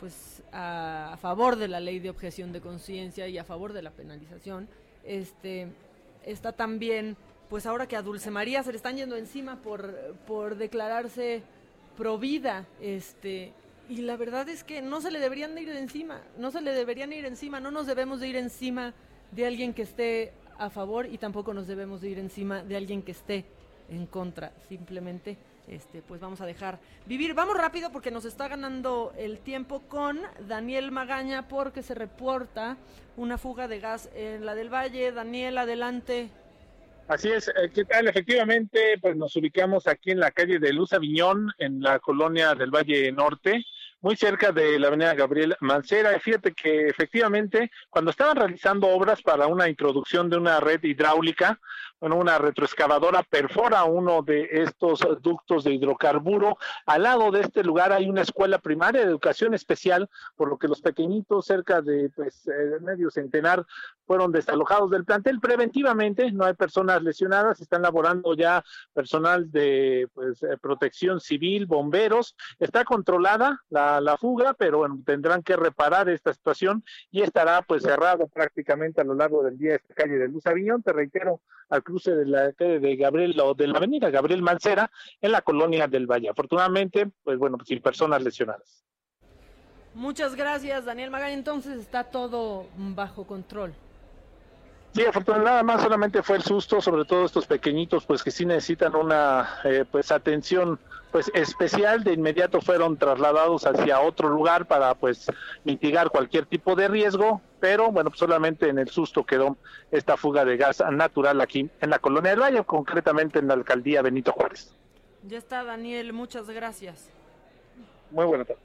[0.00, 3.82] pues a, a favor de la ley de objeción de conciencia y a favor de
[3.82, 4.68] la penalización,
[5.04, 5.68] este
[6.24, 7.16] está también,
[7.48, 9.94] pues ahora que a Dulce María se le están yendo encima por,
[10.26, 11.42] por declararse
[11.96, 13.52] provida, este,
[13.88, 16.72] y la verdad es que no se le deberían de ir encima, no se le
[16.72, 18.94] deberían ir encima, no nos debemos de ir encima
[19.32, 23.02] de alguien que esté a favor y tampoco nos debemos de ir encima de alguien
[23.02, 23.44] que esté
[23.88, 25.36] en contra, simplemente
[25.68, 27.34] este pues vamos a dejar vivir.
[27.34, 32.76] Vamos rápido porque nos está ganando el tiempo con Daniel Magaña porque se reporta
[33.16, 35.12] una fuga de gas en la del Valle.
[35.12, 36.30] Daniel, adelante.
[37.08, 38.08] Así es, eh, ¿qué tal?
[38.08, 42.72] Efectivamente, pues nos ubicamos aquí en la calle de Luz Aviñón, en la colonia del
[42.72, 43.64] Valle Norte,
[44.06, 46.16] muy cerca de la avenida Gabriel Mancera.
[46.16, 51.58] Y Fíjate que efectivamente, cuando estaban realizando obras para una introducción de una red hidráulica,
[52.00, 56.58] bueno, una retroexcavadora perfora uno de estos ductos de hidrocarburo.
[56.84, 60.68] Al lado de este lugar hay una escuela primaria de educación especial, por lo que
[60.68, 63.64] los pequeñitos, cerca de pues, eh, medio centenar,
[64.06, 66.30] fueron desalojados del plantel preventivamente.
[66.32, 68.62] No hay personas lesionadas, están laborando ya
[68.92, 72.36] personal de pues, eh, protección civil, bomberos.
[72.58, 77.82] Está controlada la, la fuga, pero bueno, tendrán que reparar esta situación y estará pues
[77.82, 80.82] cerrado prácticamente a lo largo del día esta calle de Luz Aviñón.
[80.82, 84.90] Te reitero, al cruce de la de Gabriel o de la avenida Gabriel Mancera
[85.20, 86.28] en la colonia del Valle.
[86.28, 88.84] Afortunadamente, pues bueno, sin personas lesionadas.
[89.94, 91.34] Muchas gracias, Daniel Magaña.
[91.34, 93.72] Entonces está todo bajo control.
[94.96, 98.46] Sí, afortunadamente nada más solamente fue el susto, sobre todo estos pequeñitos, pues que sí
[98.46, 100.80] necesitan una eh, pues atención
[101.12, 102.02] pues especial.
[102.02, 105.26] De inmediato fueron trasladados hacia otro lugar para pues
[105.64, 109.58] mitigar cualquier tipo de riesgo, pero bueno, pues, solamente en el susto quedó
[109.90, 114.00] esta fuga de gas natural aquí en la colonia del Valle, concretamente en la alcaldía
[114.00, 114.74] Benito Juárez.
[115.24, 117.10] Ya está, Daniel, muchas gracias.
[118.10, 118.62] Muy buenas tardes.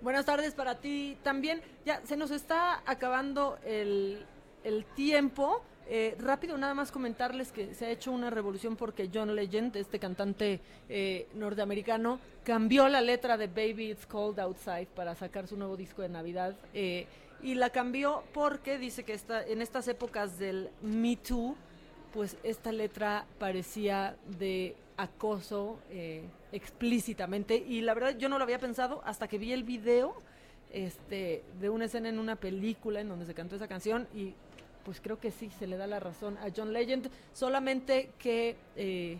[0.00, 1.60] Buenas tardes para ti también.
[1.84, 4.24] Ya se nos está acabando el,
[4.62, 5.64] el tiempo.
[5.94, 9.98] Eh, rápido, nada más comentarles que se ha hecho una revolución porque John Legend, este
[9.98, 10.58] cantante
[10.88, 16.00] eh, norteamericano, cambió la letra de Baby It's Cold Outside para sacar su nuevo disco
[16.00, 16.56] de Navidad.
[16.72, 17.06] eh,
[17.42, 21.56] y la cambió porque dice que está, en estas épocas del Me Too,
[22.14, 27.56] pues esta letra parecía de acoso eh, explícitamente.
[27.56, 30.14] Y la verdad yo no lo había pensado hasta que vi el video
[30.70, 34.32] este, de una escena en una película en donde se cantó esa canción y
[34.84, 39.18] pues creo que sí se le da la razón a John Legend, solamente que eh,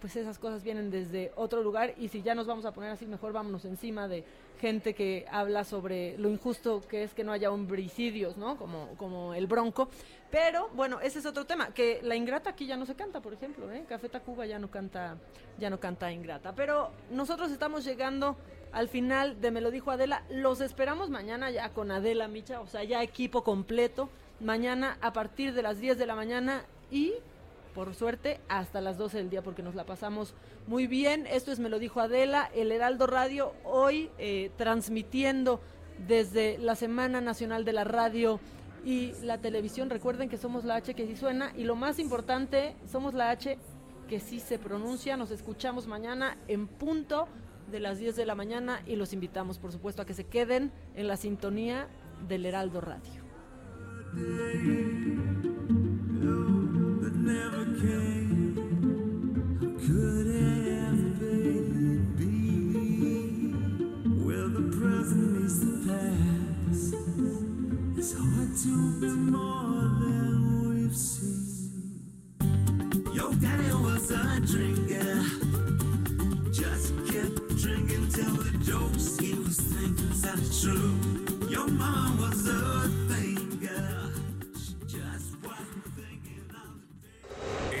[0.00, 3.06] pues esas cosas vienen desde otro lugar y si ya nos vamos a poner así,
[3.06, 4.24] mejor vámonos encima de
[4.60, 8.56] gente que habla sobre lo injusto que es que no haya homicidios, ¿no?
[8.56, 9.88] Como, como el Bronco.
[10.30, 13.32] Pero bueno, ese es otro tema, que la Ingrata aquí ya no se canta, por
[13.32, 13.84] ejemplo, ¿eh?
[13.88, 15.16] Café Tacuba ya no canta,
[15.58, 16.54] ya no canta Ingrata.
[16.54, 18.36] Pero nosotros estamos llegando
[18.72, 20.24] al final de Me lo dijo Adela.
[20.28, 24.10] Los esperamos mañana ya con Adela Micha, o sea, ya equipo completo.
[24.40, 27.12] Mañana a partir de las 10 de la mañana y
[27.74, 30.34] por suerte hasta las 12 del día porque nos la pasamos
[30.66, 31.26] muy bien.
[31.26, 35.60] Esto es Me lo dijo Adela, el Heraldo Radio, hoy eh, transmitiendo
[36.06, 38.40] desde la Semana Nacional de la Radio
[38.84, 39.90] y la televisión.
[39.90, 43.58] Recuerden que somos la H que sí suena y lo más importante, somos la H
[44.08, 45.16] que sí se pronuncia.
[45.16, 47.28] Nos escuchamos mañana en punto
[47.70, 50.72] de las 10 de la mañana y los invitamos, por supuesto, a que se queden
[50.94, 51.88] en la sintonía
[52.28, 53.27] del Heraldo Radio.
[73.12, 75.08] Your daddy was a drinker.